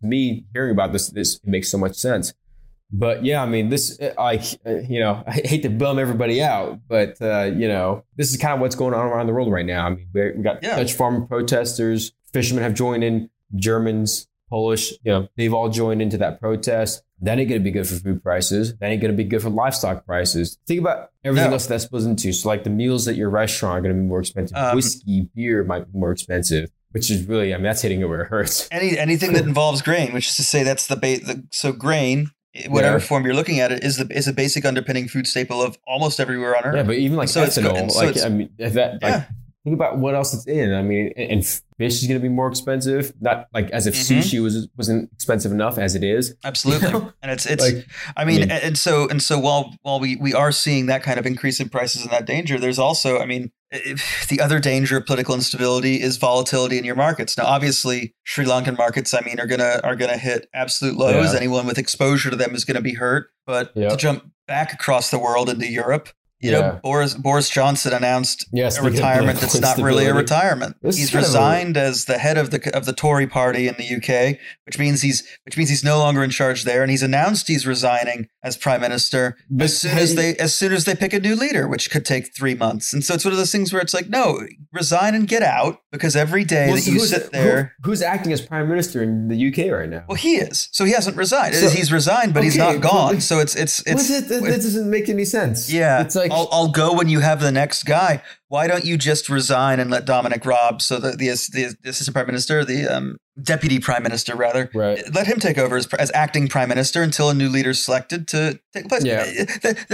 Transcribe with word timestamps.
Me 0.03 0.45
hearing 0.53 0.70
about 0.70 0.93
this, 0.93 1.09
this 1.09 1.41
makes 1.45 1.70
so 1.70 1.76
much 1.76 1.95
sense 1.95 2.32
but 2.93 3.24
yeah, 3.24 3.43
I 3.43 3.47
mean, 3.47 3.68
this, 3.68 3.99
I, 4.18 4.43
you 4.66 5.01
know, 5.01 5.22
I 5.26 5.32
hate 5.32 5.62
to 5.62 5.70
bum 5.70 5.99
everybody 5.99 6.43
out, 6.43 6.80
but, 6.88 7.20
uh, 7.20 7.51
you 7.55 7.68
know, 7.68 8.05
this 8.16 8.30
is 8.30 8.36
kind 8.36 8.55
of 8.55 8.61
what's 8.61 8.74
going 8.74 8.95
on 8.95 9.07
around 9.07 9.26
the 9.26 9.32
world 9.32 9.51
right 9.51 9.66
now. 9.66 9.86
I 9.86 9.91
mean, 9.91 10.09
we 10.12 10.43
got 10.43 10.62
yeah. 10.62 10.76
Dutch 10.76 10.93
farmer 10.95 11.26
protesters, 11.26 12.12
fishermen 12.32 12.62
have 12.62 12.74
joined 12.74 13.05
in, 13.05 13.30
Germans, 13.55 14.28
Polish, 14.49 14.93
you 15.05 15.12
know, 15.12 15.28
they've 15.36 15.55
all 15.55 15.68
joined 15.68 16.03
into 16.03 16.18
that 16.18 16.41
protest. 16.41 17.03
That 17.22 17.38
ain't 17.38 17.49
going 17.49 17.61
to 17.61 17.64
be 17.64 17.70
good 17.70 17.86
for 17.86 17.97
food 17.97 18.22
prices. 18.22 18.76
That 18.78 18.91
ain't 18.91 19.01
going 19.01 19.12
to 19.12 19.16
be 19.16 19.24
good 19.24 19.43
for 19.43 19.51
livestock 19.51 20.07
prices. 20.07 20.59
Think 20.66 20.80
about 20.80 21.11
everything 21.22 21.51
no. 21.51 21.55
else 21.55 21.66
that 21.66 21.82
spills 21.82 22.07
into. 22.07 22.32
So, 22.32 22.49
like 22.49 22.64
the 22.64 22.70
meals 22.70 23.07
at 23.07 23.14
your 23.14 23.30
restaurant 23.30 23.78
are 23.78 23.82
going 23.82 23.95
to 23.95 24.01
be 24.01 24.07
more 24.07 24.20
expensive. 24.20 24.57
Um, 24.57 24.74
Whiskey, 24.74 25.28
beer 25.34 25.62
might 25.62 25.93
be 25.93 25.99
more 25.99 26.12
expensive 26.12 26.70
which 26.93 27.09
is 27.09 27.24
really, 27.24 27.55
I 27.55 27.57
mean, 27.57 27.64
that's 27.64 27.82
hitting 27.82 28.01
it 28.01 28.09
where 28.09 28.22
it 28.22 28.28
hurts. 28.28 28.68
Any 28.72 28.99
anything 28.99 29.32
that 29.34 29.45
involves 29.45 29.80
grain, 29.80 30.12
which 30.12 30.28
is 30.28 30.34
to 30.36 30.43
say, 30.43 30.64
that's 30.64 30.88
the 30.88 30.97
base. 30.97 31.24
So 31.53 31.72
grain 31.72 32.32
whatever 32.68 32.98
yeah. 32.98 33.05
form 33.05 33.24
you're 33.24 33.34
looking 33.34 33.61
at 33.61 33.70
it 33.72 33.84
is 33.84 33.96
the 33.96 34.07
is 34.16 34.26
a 34.26 34.32
basic 34.32 34.64
underpinning 34.64 35.09
food 35.09 35.26
staple 35.26 35.62
of 35.62 35.78
almost 35.86 36.18
everywhere 36.18 36.57
on 36.57 36.64
earth. 36.64 36.76
Yeah, 36.76 36.82
but 36.82 36.96
even 36.96 37.16
like 37.16 37.28
so 37.28 37.44
ethanol, 37.44 37.90
so 37.90 38.05
like 38.05 38.20
I 38.22 38.28
mean, 38.28 38.51
that 38.59 38.74
like 38.74 39.03
yeah. 39.03 39.24
think 39.64 39.74
about 39.74 39.98
what 39.98 40.14
else 40.14 40.34
it's 40.34 40.46
in. 40.46 40.74
I 40.74 40.82
mean, 40.82 41.12
and 41.16 41.44
fish 41.78 42.03
is 42.03 42.09
going 42.09 42.20
to 42.20 42.22
be 42.22 42.28
more 42.28 42.48
expensive. 42.48 43.12
Not 43.20 43.46
like 43.55 43.70
as 43.70 43.86
if 43.86 43.94
mm-hmm. 43.94 44.18
sushi 44.18 44.42
was 44.42 44.68
wasn't 44.76 45.12
expensive 45.12 45.53
enough 45.53 45.78
as 45.78 45.94
it 45.94 46.03
is. 46.03 46.34
Absolutely, 46.44 46.88
you 46.88 46.92
know? 46.94 47.12
and 47.22 47.30
it's 47.30 47.46
it's. 47.46 47.62
Like, 47.62 47.86
I, 48.16 48.24
mean, 48.24 48.42
I 48.42 48.46
mean, 48.46 48.51
and 48.51 48.78
so 48.78 49.09
and 49.09 49.22
so 49.22 49.38
while 49.38 49.74
while 49.82 50.01
we 50.01 50.16
we 50.16 50.34
are 50.34 50.51
seeing 50.51 50.86
that 50.86 51.03
kind 51.03 51.18
of 51.18 51.26
increase 51.26 51.61
in 51.61 51.68
prices 51.68 52.03
and 52.03 52.11
that 52.11 52.26
danger, 52.26 52.59
there's 52.59 52.78
also, 52.80 53.20
I 53.20 53.26
mean, 53.26 53.53
the 54.28 54.40
other 54.40 54.58
danger 54.58 54.96
of 54.96 55.06
political 55.06 55.34
instability 55.34 56.00
is 56.00 56.16
volatility 56.16 56.78
in 56.78 56.84
your 56.84 56.96
markets. 56.96 57.38
Now, 57.38 57.44
obviously, 57.46 58.14
Sri 58.24 58.44
Lankan 58.44 58.76
markets, 58.76 59.14
I 59.14 59.20
mean, 59.20 59.38
are 59.38 59.46
gonna 59.46 59.80
are 59.84 59.96
gonna 59.96 60.18
hit 60.18 60.48
absolute 60.52 60.96
lows. 60.96 61.32
Yeah. 61.32 61.38
Anyone 61.38 61.66
with 61.66 61.78
exposure 61.78 62.30
to 62.30 62.36
them 62.36 62.54
is 62.54 62.64
gonna 62.64 62.80
be 62.80 62.94
hurt. 62.94 63.30
But 63.46 63.74
to 63.74 63.96
jump 63.96 64.30
back 64.46 64.72
across 64.72 65.10
the 65.10 65.18
world 65.18 65.48
into 65.48 65.68
Europe, 65.68 66.08
you 66.41 66.53
yeah. 66.53 66.61
know, 66.61 66.80
Boris 66.82 67.14
Boris 67.14 67.51
Johnson 67.51 67.93
announced 67.93 68.47
yes, 68.53 68.78
a 68.78 68.82
retirement 68.82 69.41
that's 69.41 69.61
not 69.61 69.78
really 69.78 70.07
a 70.07 70.14
retirement. 70.14 70.76
This 70.80 70.97
he's 70.97 71.14
resigned 71.14 71.76
a... 71.76 71.80
as 71.80 72.07
the 72.07 72.18
head 72.18 72.38
of 72.38 72.51
the 72.51 72.74
of 72.74 72.86
the 72.86 72.93
Tory 72.93 73.26
party 73.26 73.68
in 73.68 73.74
the 73.76 73.97
UK, 73.97 74.38
which 74.64 74.78
means 74.78 75.03
he's 75.03 75.26
which 75.45 75.57
means 75.57 75.68
he's 75.68 75.84
no 75.84 75.99
longer 75.99 76.24
in 76.24 76.30
charge 76.30 76.64
there, 76.64 76.82
and 76.82 76.91
he's 76.91 77.03
announced 77.03 77.47
he's 77.47 77.66
resigning 77.66 78.28
as 78.43 78.57
prime 78.57 78.80
minister 78.80 79.36
but 79.51 79.64
as 79.64 79.78
soon 79.78 79.99
as 79.99 80.14
they 80.14 80.34
as 80.36 80.55
soon 80.55 80.72
as 80.72 80.84
they 80.84 80.95
pick 80.95 81.12
a 81.12 81.20
new 81.20 81.36
leader, 81.36 81.68
which 81.68 81.91
could 81.91 82.05
take 82.05 82.34
three 82.34 82.55
months. 82.55 82.93
And 82.93 83.05
so 83.05 83.14
it's 83.14 83.24
one 83.24 83.32
of 83.32 83.38
those 83.38 83.53
things 83.53 83.72
where 83.72 83.82
it's 83.82 83.93
like, 83.93 84.09
no, 84.09 84.41
resign 84.72 85.14
and 85.14 85.28
get 85.28 85.43
out 85.43 85.80
because 85.93 86.16
every 86.16 86.45
day 86.45 86.68
well, 86.68 86.76
that 86.76 86.82
so 86.82 86.91
you 86.91 87.01
sit 87.01 87.32
there, 87.32 87.74
who, 87.82 87.91
who's 87.91 88.03
acting 88.03 88.32
as 88.32 88.41
prime 88.41 88.68
minister 88.68 89.03
in 89.03 89.28
the 89.28 89.49
UK 89.49 89.70
right 89.72 89.88
now? 89.88 90.05
Well, 90.09 90.16
he 90.16 90.36
is. 90.36 90.68
So 90.72 90.84
he 90.84 90.93
hasn't 90.93 91.16
resigned. 91.16 91.55
So, 91.55 91.68
he's 91.68 91.93
resigned, 91.93 92.32
but 92.32 92.41
okay, 92.41 92.47
he's 92.47 92.57
not 92.57 92.80
gone. 92.80 93.20
so 93.20 93.41
it's 93.41 93.55
it's 93.55 93.80
it's. 93.86 94.11
It, 94.11 94.28
that, 94.28 94.43
that 94.43 94.62
doesn't 94.62 94.88
make 94.88 95.09
any 95.09 95.24
sense. 95.24 95.70
Yeah, 95.70 96.01
it's 96.01 96.14
like 96.14 96.29
I'll, 96.32 96.48
I'll 96.52 96.68
go 96.68 96.92
when 96.94 97.08
you 97.08 97.20
have 97.20 97.40
the 97.40 97.52
next 97.52 97.84
guy 97.84 98.22
why 98.51 98.66
don't 98.66 98.84
you 98.84 98.98
just 98.98 99.28
resign 99.28 99.78
and 99.78 99.92
let 99.92 100.05
Dominic 100.05 100.44
Raab, 100.44 100.82
so 100.82 100.98
the, 100.98 101.12
the, 101.12 101.28
the 101.53 101.88
assistant 101.88 102.16
prime 102.16 102.26
minister, 102.26 102.64
the 102.64 102.84
um, 102.88 103.16
deputy 103.40 103.78
prime 103.78 104.03
minister 104.03 104.34
rather, 104.34 104.68
right. 104.74 105.03
let 105.14 105.28
him 105.28 105.38
take 105.38 105.57
over 105.57 105.76
as, 105.76 105.86
as 105.94 106.11
acting 106.14 106.48
prime 106.48 106.68
minister 106.68 107.01
until 107.01 107.30
a 107.30 107.34
new 107.34 107.48
leader 107.48 107.70
is 107.70 107.84
selected 107.84 108.26
to 108.26 108.59
take 108.72 108.88
place. 108.88 109.05
Yeah. 109.05 109.24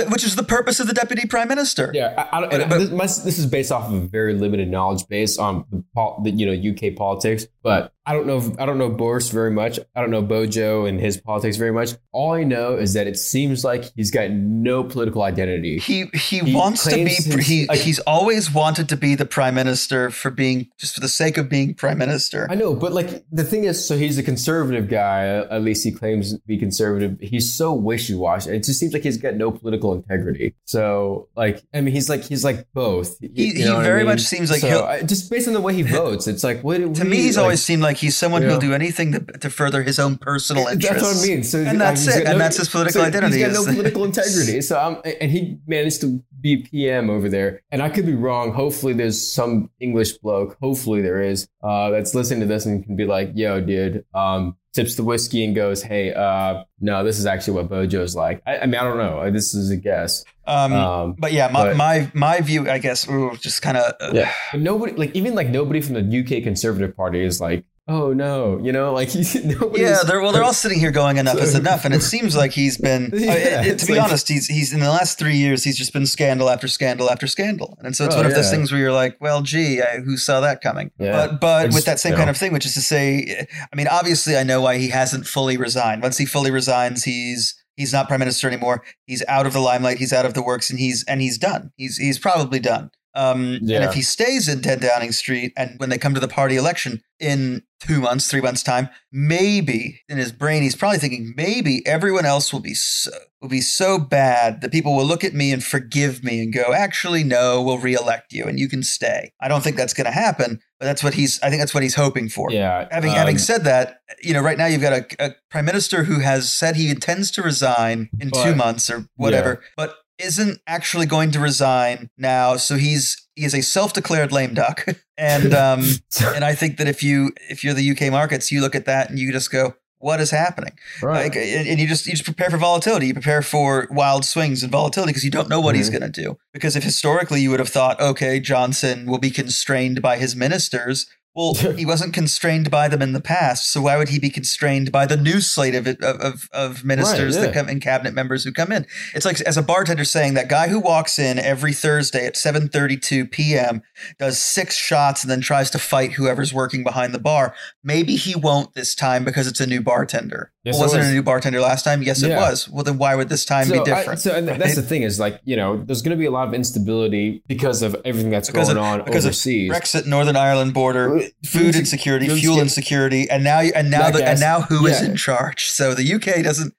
which 0.09 0.25
is 0.25 0.37
the 0.37 0.43
purpose 0.43 0.81
of 0.81 0.87
the 0.87 0.95
deputy 0.95 1.27
prime 1.27 1.49
minister. 1.49 1.91
Yeah, 1.93 2.29
I, 2.33 2.45
I 2.45 2.67
but, 2.67 2.79
this, 2.79 3.19
this, 3.19 3.39
is 3.39 3.45
based 3.45 3.71
off 3.71 3.89
of 3.89 3.93
a 3.93 4.07
very 4.07 4.33
limited 4.33 4.71
knowledge 4.71 5.07
base 5.07 5.37
on 5.39 5.67
the, 5.71 6.15
the 6.25 6.31
you 6.31 6.47
know 6.47 6.73
UK 6.73 6.97
politics, 6.97 7.47
but 7.63 7.93
I 8.07 8.13
don't 8.13 8.27
know. 8.27 8.55
I 8.59 8.67
don't 8.67 8.79
know 8.79 8.89
Boris 8.89 9.31
very 9.31 9.51
much. 9.51 9.81
I 9.95 10.01
don't 10.01 10.11
know 10.11 10.23
Bojo 10.23 10.87
and 10.87 11.01
his 11.01 11.17
politics 11.17 11.57
very 11.57 11.73
much. 11.73 11.91
All 12.13 12.33
I 12.33 12.45
know 12.45 12.77
is 12.77 12.93
that 12.95 13.07
it 13.07 13.17
seems 13.17 13.65
like 13.65 13.91
he's 13.97 14.13
got 14.13 14.31
no 14.31 14.85
political 14.85 15.23
identity. 15.23 15.79
He 15.79 16.07
he, 16.15 16.39
he 16.39 16.55
wants 16.55 16.85
to 16.85 16.95
be. 16.95 17.07
His, 17.07 17.47
he 17.47 17.67
like, 17.67 17.81
he's 17.81 17.99
always 18.01 18.46
wanted 18.53 18.89
to 18.89 18.97
be 18.97 19.15
the 19.15 19.27
prime 19.27 19.55
minister 19.55 20.11
for 20.11 20.31
being 20.31 20.71
just 20.79 20.95
for 20.95 21.01
the 21.01 21.09
sake 21.09 21.37
of 21.39 21.49
being 21.49 21.75
prime 21.75 21.99
minister. 21.99 22.47
I 22.51 22.55
know, 22.55 22.75
but 22.75 22.93
like 22.93 23.25
the 23.31 23.45
thing 23.45 23.65
is, 23.65 23.87
so 23.87 23.97
he's 23.97 24.19
a 24.19 24.23
conservative 24.23 24.89
guy. 24.89 25.27
At 25.27 25.63
least 25.63 25.85
he 25.85 25.93
claims 25.93 26.35
to 26.35 26.41
be 26.47 26.59
conservative. 26.59 27.19
He's 27.21 27.53
so 27.53 27.73
wishy 27.73 28.15
washy. 28.15 28.51
It 28.51 28.65
just 28.65 28.81
seems 28.81 28.93
like 28.93 29.03
he's 29.03 29.19
got 29.19 29.35
no 29.35 29.51
political 29.51 29.93
integrity. 29.93 30.55
So 30.65 31.29
like, 31.37 31.63
I 31.75 31.81
mean, 31.81 31.95
he's 31.95 32.09
like 32.09 32.25
he's 32.25 32.45
like 32.45 32.67
both. 32.73 33.19
He, 33.21 33.53
he 33.53 33.63
very 33.65 34.01
I 34.01 34.05
mean? 34.05 34.07
much 34.07 34.21
seems 34.21 34.51
like 34.51 34.61
so, 34.61 35.01
just 35.05 35.31
based 35.31 35.49
on 35.49 35.55
the 35.55 35.61
way 35.61 35.75
he 35.75 35.83
votes. 35.83 36.27
It's 36.27 36.45
like 36.45 36.63
what, 36.63 36.81
what 36.81 36.97
to 36.97 37.05
me, 37.05 37.19
he's 37.19 37.37
like, 37.37 37.43
always 37.43 37.63
seemed 37.63 37.83
like 37.83 37.97
he's 37.97 38.17
someone 38.17 38.43
who'll 38.43 38.59
do 38.59 38.75
anything 38.75 39.13
to, 39.13 39.21
to 39.21 39.51
further 39.51 39.83
his 39.83 39.99
own 39.99 40.19
personal 40.19 40.67
interests. 40.67 41.03
That's 41.03 41.17
what 41.17 41.25
I 41.25 41.29
mean. 41.29 41.45
So 41.45 41.59
and 41.59 41.81
that's 41.81 42.07
it. 42.07 42.25
No, 42.25 42.33
and 42.33 42.41
that's 42.41 42.57
his 42.57 42.69
political 42.69 43.03
so 43.03 43.07
identity. 43.07 43.39
He's 43.39 43.47
got 43.47 43.53
no 43.53 43.65
political 43.65 44.05
integrity. 44.11 44.61
So 44.61 44.81
um, 44.81 45.01
and 45.05 45.31
he 45.31 45.59
managed 45.67 46.01
to 46.03 46.23
be 46.47 46.57
PM 46.59 47.11
over 47.11 47.29
there. 47.29 47.63
And 47.73 47.83
I 47.83 47.89
could 47.89 48.07
be 48.07 48.15
wrong. 48.15 48.53
Hopefully, 48.53 48.93
there's 48.93 49.21
some 49.33 49.71
English 49.81 50.13
bloke. 50.19 50.57
Hopefully, 50.63 51.03
there 51.03 51.21
is 51.21 51.49
uh, 51.63 51.91
that's 51.91 52.15
listening 52.15 52.41
to 52.41 52.47
this 52.47 52.67
and 52.67 52.85
can 52.85 52.95
be 52.97 53.05
like, 53.05 53.33
"Yo, 53.35 53.61
dude." 53.61 54.05
Um, 54.15 54.57
sips 54.75 54.95
the 54.97 55.03
whiskey 55.05 55.43
and 55.45 55.57
goes, 55.57 55.83
"Hey, 55.83 56.13
uh, 56.13 56.63
no, 56.81 57.03
this 57.03 57.19
is 57.19 57.27
actually 57.27 57.55
what 57.55 57.69
Bojo's 57.71 58.15
like." 58.15 58.43
I, 58.47 58.59
I 58.59 58.67
mean, 58.67 58.77
I 58.77 58.85
don't 58.85 58.99
know. 58.99 59.31
This 59.31 59.55
is 59.55 59.71
a 59.71 59.77
guess. 59.77 60.25
Um, 60.47 60.73
Um, 60.73 61.17
but 61.19 61.33
yeah, 61.33 61.49
my, 61.49 61.65
but- 61.65 61.77
my 61.77 62.11
my 62.15 62.41
view, 62.41 62.71
I 62.71 62.79
guess, 62.79 63.09
ooh, 63.11 63.37
just 63.41 63.63
kind 63.63 63.77
of 63.79 64.15
Yeah, 64.15 64.33
but 64.53 64.61
nobody, 64.61 64.93
like 64.93 65.17
even 65.17 65.35
like 65.35 65.49
nobody 65.49 65.81
from 65.81 65.95
the 65.95 66.05
UK 66.21 66.43
Conservative 66.45 66.95
Party 66.95 67.21
is 67.25 67.41
like, 67.41 67.65
"Oh 67.89 68.13
no," 68.13 68.59
you 68.63 68.73
know, 68.73 68.93
like 68.93 69.09
nobody. 69.45 69.83
Yeah, 69.83 69.99
they're 70.07 70.21
well. 70.21 70.33
They're 70.33 70.43
all 70.43 70.53
sitting 70.53 70.79
here 70.79 70.91
going, 70.91 71.17
"Enough 71.19 71.39
is 71.39 71.55
enough," 71.55 71.85
and 71.85 71.95
it 71.95 72.03
seems 72.13 72.35
like 72.37 72.53
he's 72.53 72.79
been. 72.79 73.11
Yeah, 73.15 73.63
it- 73.65 73.79
to 73.81 73.87
be 73.87 73.95
like- 73.95 74.03
honest, 74.09 74.29
he's 74.29 74.47
he's 74.47 74.73
in 74.73 74.81
the 74.81 74.91
last 74.91 75.19
three 75.19 75.37
years, 75.37 75.65
he's 75.65 75.77
just 75.77 75.93
been 75.93 76.07
scandal 76.07 76.51
after 76.51 76.69
scandal 76.69 77.11
after 77.11 77.27
scandal, 77.27 77.79
and 77.83 77.95
so 77.97 78.05
it's 78.05 78.15
Oh, 78.15 78.19
one 78.19 78.27
of 78.27 78.35
those 78.35 78.51
things 78.51 78.73
where 78.73 78.81
you're 78.81 78.93
like, 78.93 79.17
"Well, 79.21 79.43
gee, 79.43 79.81
I, 79.83 79.99
who 80.01 80.17
saw 80.17 80.41
that 80.41 80.61
coming?" 80.61 80.91
Yeah. 80.99 81.13
But 81.13 81.41
but 81.41 81.67
I 81.67 81.75
with 81.75 81.85
that 81.85 82.01
same 82.01 82.13
you 82.13 82.19
kind 82.19 82.31
of 82.31 82.37
thing, 82.37 82.53
which 82.53 82.67
is 82.67 82.75
to 82.75 82.81
say, 82.83 83.47
I 83.73 83.77
mean, 83.77 83.89
obviously, 83.89 84.37
I 84.37 84.43
know 84.43 84.61
why 84.61 84.79
he 84.79 84.89
hasn't 84.89 85.27
fully 85.27 85.57
resigned. 85.57 86.03
Once 86.03 86.19
he 86.19 86.27
fully 86.27 86.51
resigns, 86.51 87.05
he's 87.05 87.55
he's 87.77 87.93
not 87.93 88.09
prime 88.09 88.21
minister 88.21 88.49
anymore. 88.49 88.83
He's 89.07 89.23
out 89.29 89.47
of 89.47 89.53
the 89.53 89.61
limelight. 89.61 89.99
He's 89.99 90.13
out 90.13 90.25
of 90.27 90.35
the 90.35 90.43
works, 90.43 90.71
and 90.71 90.79
he's 90.79 91.05
and 91.05 91.21
he's 91.21 91.39
done. 91.39 91.73
He's 91.77 91.97
he's 91.99 92.19
probably 92.19 92.59
done. 92.61 92.91
Um, 93.17 93.59
And 93.77 93.85
if 93.89 93.95
he 93.95 94.03
stays 94.03 94.47
in 94.49 94.61
10 94.61 94.81
Downing 94.81 95.13
Street, 95.13 95.53
and 95.57 95.75
when 95.79 95.89
they 95.89 95.99
come 95.99 96.15
to 96.15 96.21
the 96.21 96.29
party 96.29 96.57
election 96.57 97.03
in 97.19 97.63
two 97.81 98.01
months, 98.01 98.29
three 98.31 98.43
months' 98.43 98.63
time, 98.63 98.89
maybe 99.11 100.01
in 100.09 100.19
his 100.19 100.33
brain 100.33 100.63
he's 100.63 100.77
probably 100.77 100.99
thinking 100.99 101.33
maybe 101.37 101.85
everyone 101.87 102.25
else 102.27 102.53
will 102.53 102.61
be 102.61 102.75
so 102.75 103.11
will 103.41 103.49
be 103.49 103.61
so 103.61 103.99
bad 103.99 104.61
that 104.61 104.73
people 104.73 104.95
will 104.97 105.05
look 105.05 105.23
at 105.23 105.35
me 105.35 105.53
and 105.53 105.63
forgive 105.63 106.25
me 106.25 106.41
and 106.43 106.53
go, 106.55 106.73
actually, 106.73 107.23
no, 107.23 107.61
we'll 107.63 107.79
reelect 107.79 108.33
you 108.33 108.45
and 108.45 108.59
you 108.59 108.69
can 108.69 108.83
stay. 108.83 109.31
I 109.41 109.49
don't 109.49 109.63
think 109.63 109.77
that's 109.77 109.93
going 109.93 110.07
to 110.07 110.11
happen, 110.11 110.61
but 110.81 110.87
that's 110.87 111.03
what 111.05 111.15
he's. 111.15 111.41
I 111.43 111.51
think 111.51 111.61
that's 111.61 111.75
what 111.75 111.83
he's 111.83 111.95
hoping 111.95 112.29
for. 112.29 112.51
yeah. 112.51 112.89
Having 112.91 113.11
um, 113.11 113.17
having 113.17 113.39
said 113.39 113.65
that, 113.65 114.01
you 114.23 114.33
know, 114.33 114.41
right 114.41 114.59
now 114.59 114.67
you've 114.67 114.81
got 114.83 114.93
a, 114.95 115.07
a 115.27 115.35
prime 115.51 115.65
minister 115.67 116.05
who 116.05 116.21
has 116.21 116.53
said 116.53 116.77
he 116.77 116.91
intends 116.91 117.31
to 117.33 117.43
resign 117.43 118.09
in 118.21 118.31
two 118.31 118.55
months 118.55 118.91
or 118.91 119.07
whatever, 119.17 119.63
but 119.77 119.97
isn't 120.19 120.61
actually 120.67 121.07
going 121.07 121.31
to 121.33 121.41
resign 121.41 122.11
now. 122.17 122.57
So 122.57 122.77
he's 122.77 123.27
he 123.35 123.45
is 123.45 123.55
a 123.55 123.61
self-declared 123.63 124.33
lame 124.33 124.55
duck, 124.55 124.87
and 125.19 125.53
um, 125.55 125.85
and 126.35 126.45
I 126.45 126.55
think 126.55 126.79
that 126.79 126.89
if 126.89 127.03
you 127.03 127.33
if 127.51 127.63
you're 127.65 127.75
the 127.75 127.91
UK 127.91 128.11
markets, 128.11 128.51
you 128.53 128.61
look 128.61 128.75
at 128.75 128.85
that 128.87 129.11
and 129.11 129.19
you 129.19 129.31
just 129.33 129.51
go, 129.51 129.75
what 129.99 130.21
is 130.21 130.31
happening? 130.31 130.73
right. 131.03 131.25
Like, 131.25 131.37
and 131.37 131.79
you 131.81 131.87
just 131.89 132.07
you 132.07 132.13
just 132.13 132.25
prepare 132.25 132.51
for 132.51 132.59
volatility. 132.59 133.09
You 133.09 133.15
prepare 133.15 133.43
for 133.43 133.89
wild 133.91 134.25
swings 134.25 134.63
and 134.63 134.71
volatility 134.73 135.11
because 135.11 135.25
you 135.25 135.31
don't 135.31 135.49
know 135.49 135.61
what 135.61 135.75
he's 135.75 135.89
Mhm. 135.91 135.99
going 136.01 136.13
to 136.13 136.23
do. 136.23 136.39
Because 136.53 136.77
if 136.77 136.85
historically 136.85 137.41
you 137.41 137.51
would 137.51 137.61
have 137.61 137.69
thought, 137.71 138.01
okay, 138.01 138.39
Johnson 138.41 139.07
will 139.07 139.19
be 139.19 139.31
constrained 139.31 140.01
by 140.03 140.17
his 140.19 140.37
ministers. 140.37 141.07
Well, 141.37 141.53
he 141.77 141.85
wasn't 141.85 142.15
constrained 142.15 142.71
by 142.71 142.89
them 142.89 143.03
in 143.03 143.13
the 143.13 143.21
past, 143.21 143.71
so 143.71 143.83
why 143.83 143.99
would 143.99 144.09
he 144.09 144.19
be 144.19 144.31
constrained 144.31 144.91
by 144.91 145.05
the 145.05 145.19
new 145.19 145.41
slate 145.43 145.75
of 145.75 145.87
of, 145.87 145.99
of, 146.01 146.49
of 146.53 146.85
ministers 146.85 147.37
Right, 147.37 147.45
that 147.45 147.55
come 147.55 147.69
in, 147.69 147.79
cabinet 147.79 148.15
members 148.15 148.43
who 148.43 148.53
come 148.53 148.73
in? 148.73 148.87
It's 149.15 149.27
like 149.27 149.41
as 149.43 149.59
a 149.59 149.63
bartender 149.63 150.05
saying 150.05 150.35
that 150.35 150.49
guy 150.49 150.69
who 150.69 150.81
walks 150.81 151.19
in 151.19 151.39
every 151.39 151.75
Thursday 151.75 152.27
at 152.27 152.37
seven 152.37 152.69
thirty 152.69 152.97
two 152.97 153.27
p.m. 153.27 153.83
does 154.19 154.41
six 154.41 154.77
shots 154.77 155.23
and 155.23 155.31
then 155.31 155.43
tries 155.43 155.71
to 155.71 155.79
fight 155.79 156.13
whoever's 156.13 156.55
working 156.55 156.83
behind 156.83 157.13
the 157.13 157.19
bar. 157.19 157.55
Maybe 157.85 158.17
he 158.17 158.35
won't 158.35 158.73
this 158.73 158.95
time 158.95 159.23
because 159.23 159.47
it's 159.47 159.61
a 159.61 159.67
new 159.67 159.83
bartender. 159.83 160.53
Yes, 160.67 160.75
well, 160.75 160.83
wasn't 160.83 161.03
was. 161.03 161.11
a 161.11 161.13
new 161.13 161.23
bartender 161.23 161.61
last 161.61 161.85
time? 161.85 162.03
Yes, 162.03 162.25
it 162.25 162.35
was. 162.35 162.69
Well, 162.69 162.83
then 162.83 162.99
why 162.99 163.15
would 163.15 163.29
this 163.29 163.45
time 163.45 163.71
be 163.71 163.79
I- 163.79 163.85
different? 163.85 164.19
so 164.19 164.35
and 164.35 164.49
that's 164.49 164.75
the 164.75 164.83
thing 164.83 165.03
is 165.03 165.21
like 165.21 165.41
you 165.45 165.55
know 165.55 165.77
there's 165.77 166.03
going 166.03 166.17
to 166.17 166.21
be 166.21 166.27
a 166.27 166.31
lot 166.33 166.49
of 166.49 166.55
instability 166.55 167.41
because 167.47 167.83
of 167.83 167.95
everything 168.05 168.31
that's 168.31 168.51
Because 168.51 168.67
going 168.67 168.79
of- 168.79 168.83
on 168.83 169.05
because 169.05 169.25
of 169.25 169.29
overseas. 169.29 169.71
Brexit, 169.71 170.07
Northern 170.07 170.35
Ireland 170.35 170.75
border, 170.75 171.21
food 171.45 171.77
insecurity, 171.77 172.29
fuel 172.29 172.61
insecurity. 172.61 173.31
and 173.31 173.45
now 173.45 173.61
and 173.61 173.93
now 173.93 174.11
the, 174.11 174.27
and 174.27 174.41
now 174.41 174.63
who 174.63 174.87
is 174.87 175.01
yeah. 175.01 175.11
in 175.11 175.17
charge? 175.17 175.71
So 175.71 175.95
the 175.95 176.15
UK 176.15 176.43
doesn't. 176.43 176.75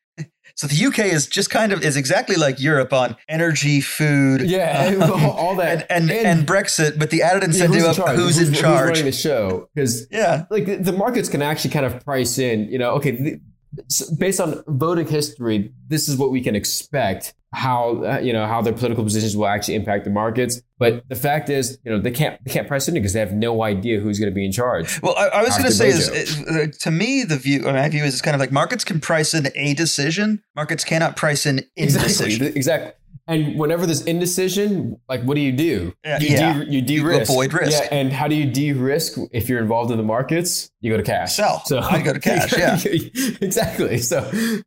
So 0.55 0.65
the 0.65 0.85
UK 0.87 0.99
is 1.13 1.27
just 1.27 1.51
kind 1.51 1.71
of 1.71 1.83
is 1.85 1.95
exactly 1.95 2.35
like 2.35 2.59
Europe 2.59 2.91
on 2.91 3.15
energy, 3.29 3.79
food, 3.79 4.41
yeah, 4.41 4.97
uh, 4.99 5.31
all, 5.37 5.55
that 5.57 5.85
and, 5.91 6.09
and 6.09 6.25
and 6.25 6.47
Brexit, 6.47 6.97
but 6.97 7.11
the 7.11 7.21
added 7.21 7.43
yeah, 7.43 7.47
incentive 7.49 7.83
of 7.85 7.95
charge? 7.95 8.17
who's, 8.17 8.39
in 8.39 8.47
Who's 8.47 8.59
charge. 8.59 8.87
running 8.89 9.05
the 9.05 9.11
show? 9.11 9.69
Because 9.75 10.07
yeah, 10.09 10.45
like 10.49 10.83
the, 10.83 10.93
markets 10.93 11.29
can 11.29 11.43
actually 11.43 11.69
kind 11.69 11.85
of 11.85 12.03
price 12.03 12.39
in. 12.39 12.69
You 12.69 12.79
know, 12.79 12.89
okay, 12.93 13.39
based 14.17 14.39
on 14.39 14.63
voting 14.67 15.07
history, 15.07 15.71
this 15.87 16.07
is 16.07 16.17
what 16.17 16.31
we 16.31 16.41
can 16.41 16.55
expect. 16.55 17.33
How 17.53 18.03
uh, 18.03 18.19
you 18.19 18.33
know 18.33 18.45
how 18.45 18.61
their 18.61 18.73
political 18.73 19.05
positions 19.05 19.35
will 19.37 19.47
actually 19.47 19.75
impact 19.75 20.03
the 20.03 20.09
markets. 20.11 20.61
But 20.79 21.07
the 21.07 21.15
fact 21.15 21.49
is, 21.49 21.79
you 21.85 21.91
know, 21.91 21.97
they 21.99 22.11
can't 22.11 22.43
they 22.43 22.51
can't 22.51 22.67
price 22.67 22.89
in 22.89 22.93
because 22.93 23.13
they 23.13 23.21
have 23.21 23.31
no 23.31 23.63
idea 23.63 24.01
who's 24.01 24.19
going 24.19 24.29
to 24.29 24.35
be 24.35 24.45
in 24.45 24.51
charge. 24.51 25.01
Well, 25.01 25.15
I, 25.17 25.27
I 25.27 25.41
was 25.43 25.51
going 25.51 25.63
to 25.63 25.71
say 25.71 25.87
is 25.87 26.09
uh, 26.45 26.67
to 26.81 26.91
me 26.91 27.23
the 27.23 27.37
view, 27.37 27.61
my 27.61 27.87
view 27.87 28.03
is 28.03 28.13
it's 28.15 28.21
kind 28.21 28.35
of 28.35 28.41
like 28.41 28.51
markets 28.51 28.83
can 28.83 28.99
price 28.99 29.33
in 29.33 29.47
a 29.55 29.73
decision, 29.75 30.43
markets 30.57 30.83
cannot 30.83 31.15
price 31.15 31.45
in 31.45 31.59
Exactly. 31.77 32.11
indecision. 32.11 32.39
th- 32.47 32.55
Exactly. 32.57 32.91
And 33.27 33.59
whenever 33.59 33.85
there's 33.85 34.01
indecision, 34.03 34.99
like 35.09 35.21
what 35.23 35.35
do 35.35 35.41
you 35.41 35.51
do? 35.51 35.93
Yeah, 36.05 36.19
you 36.19 36.27
yeah. 36.29 36.53
de- 36.53 36.65
you 36.71 36.81
de-risk. 36.81 37.29
avoid 37.29 37.53
risk. 37.53 37.71
Yeah, 37.83 37.89
and 37.91 38.13
how 38.13 38.27
do 38.27 38.35
you 38.35 38.49
de-risk 38.49 39.17
if 39.31 39.49
you're 39.49 39.59
involved 39.59 39.91
in 39.91 39.97
the 39.97 40.03
markets? 40.03 40.71
You 40.79 40.91
go 40.91 40.97
to 40.97 41.03
cash. 41.03 41.35
Sell. 41.35 41.61
I'd 41.71 42.05
go 42.05 42.13
to 42.13 42.19
cash, 42.21 42.57
yeah. 42.57 42.79
exactly. 43.41 43.97
So, 43.97 44.19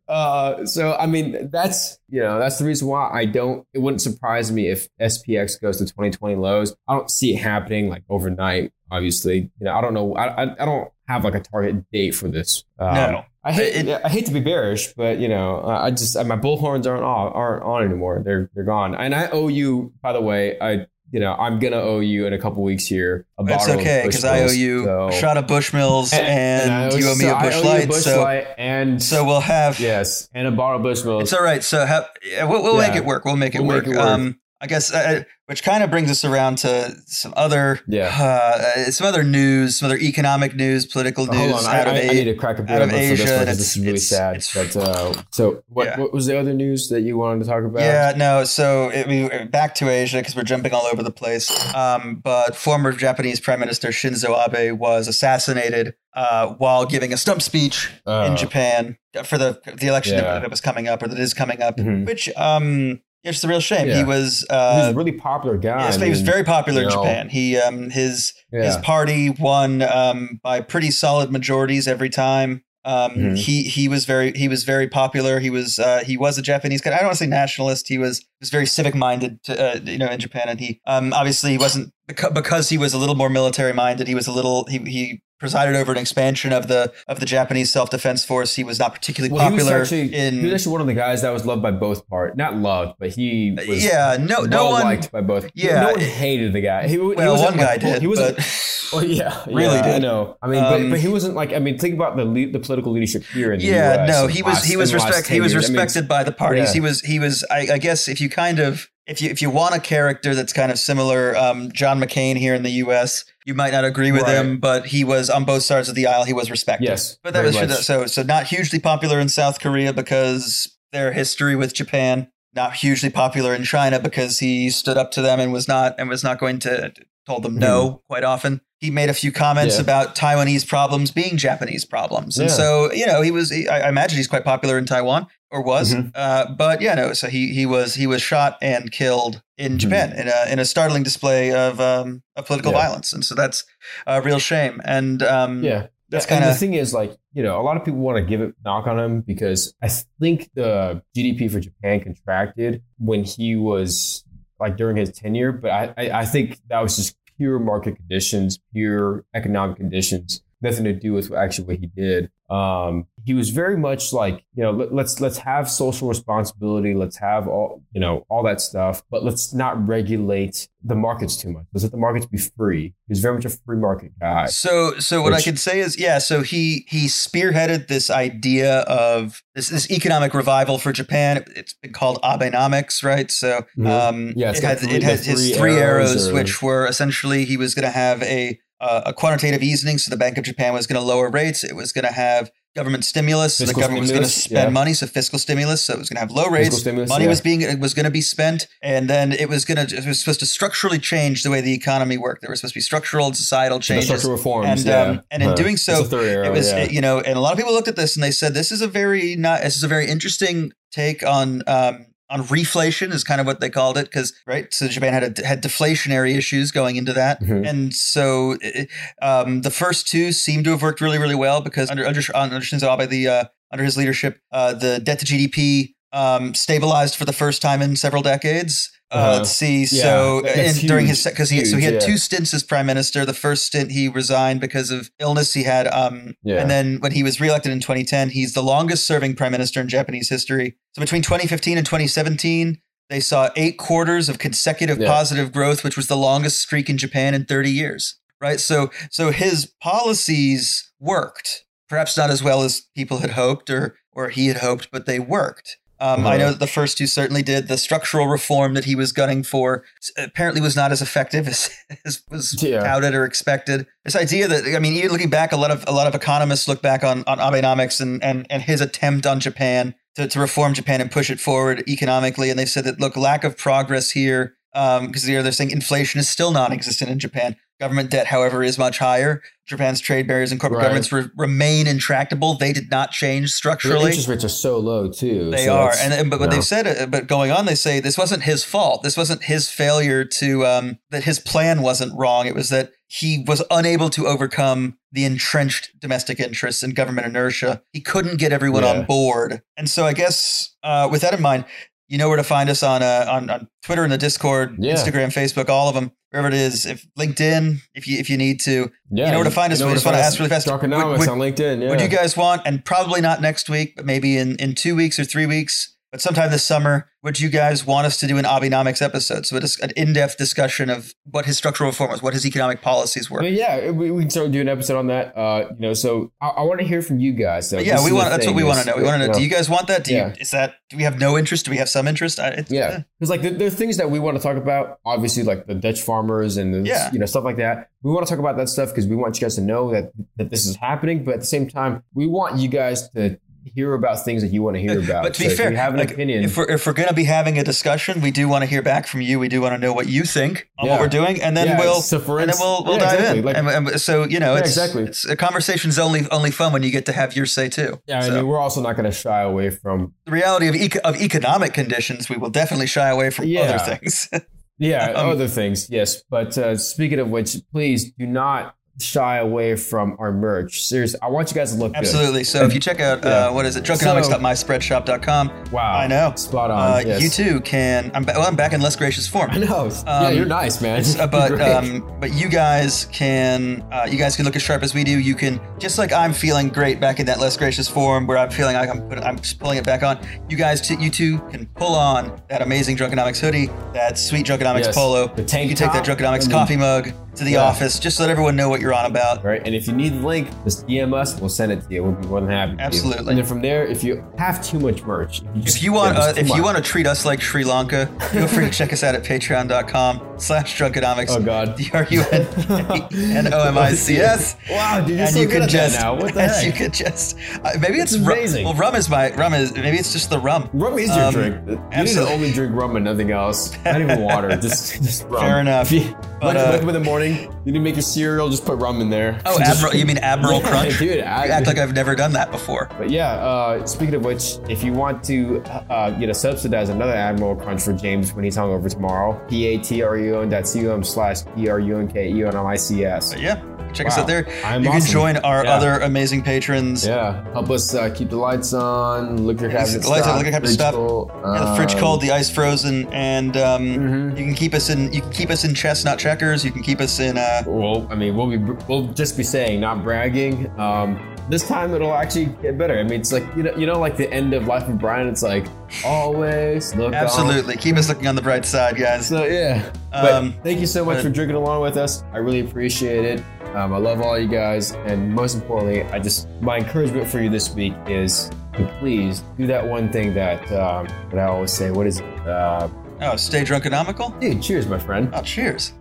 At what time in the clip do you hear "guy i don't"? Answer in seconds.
76.81-77.07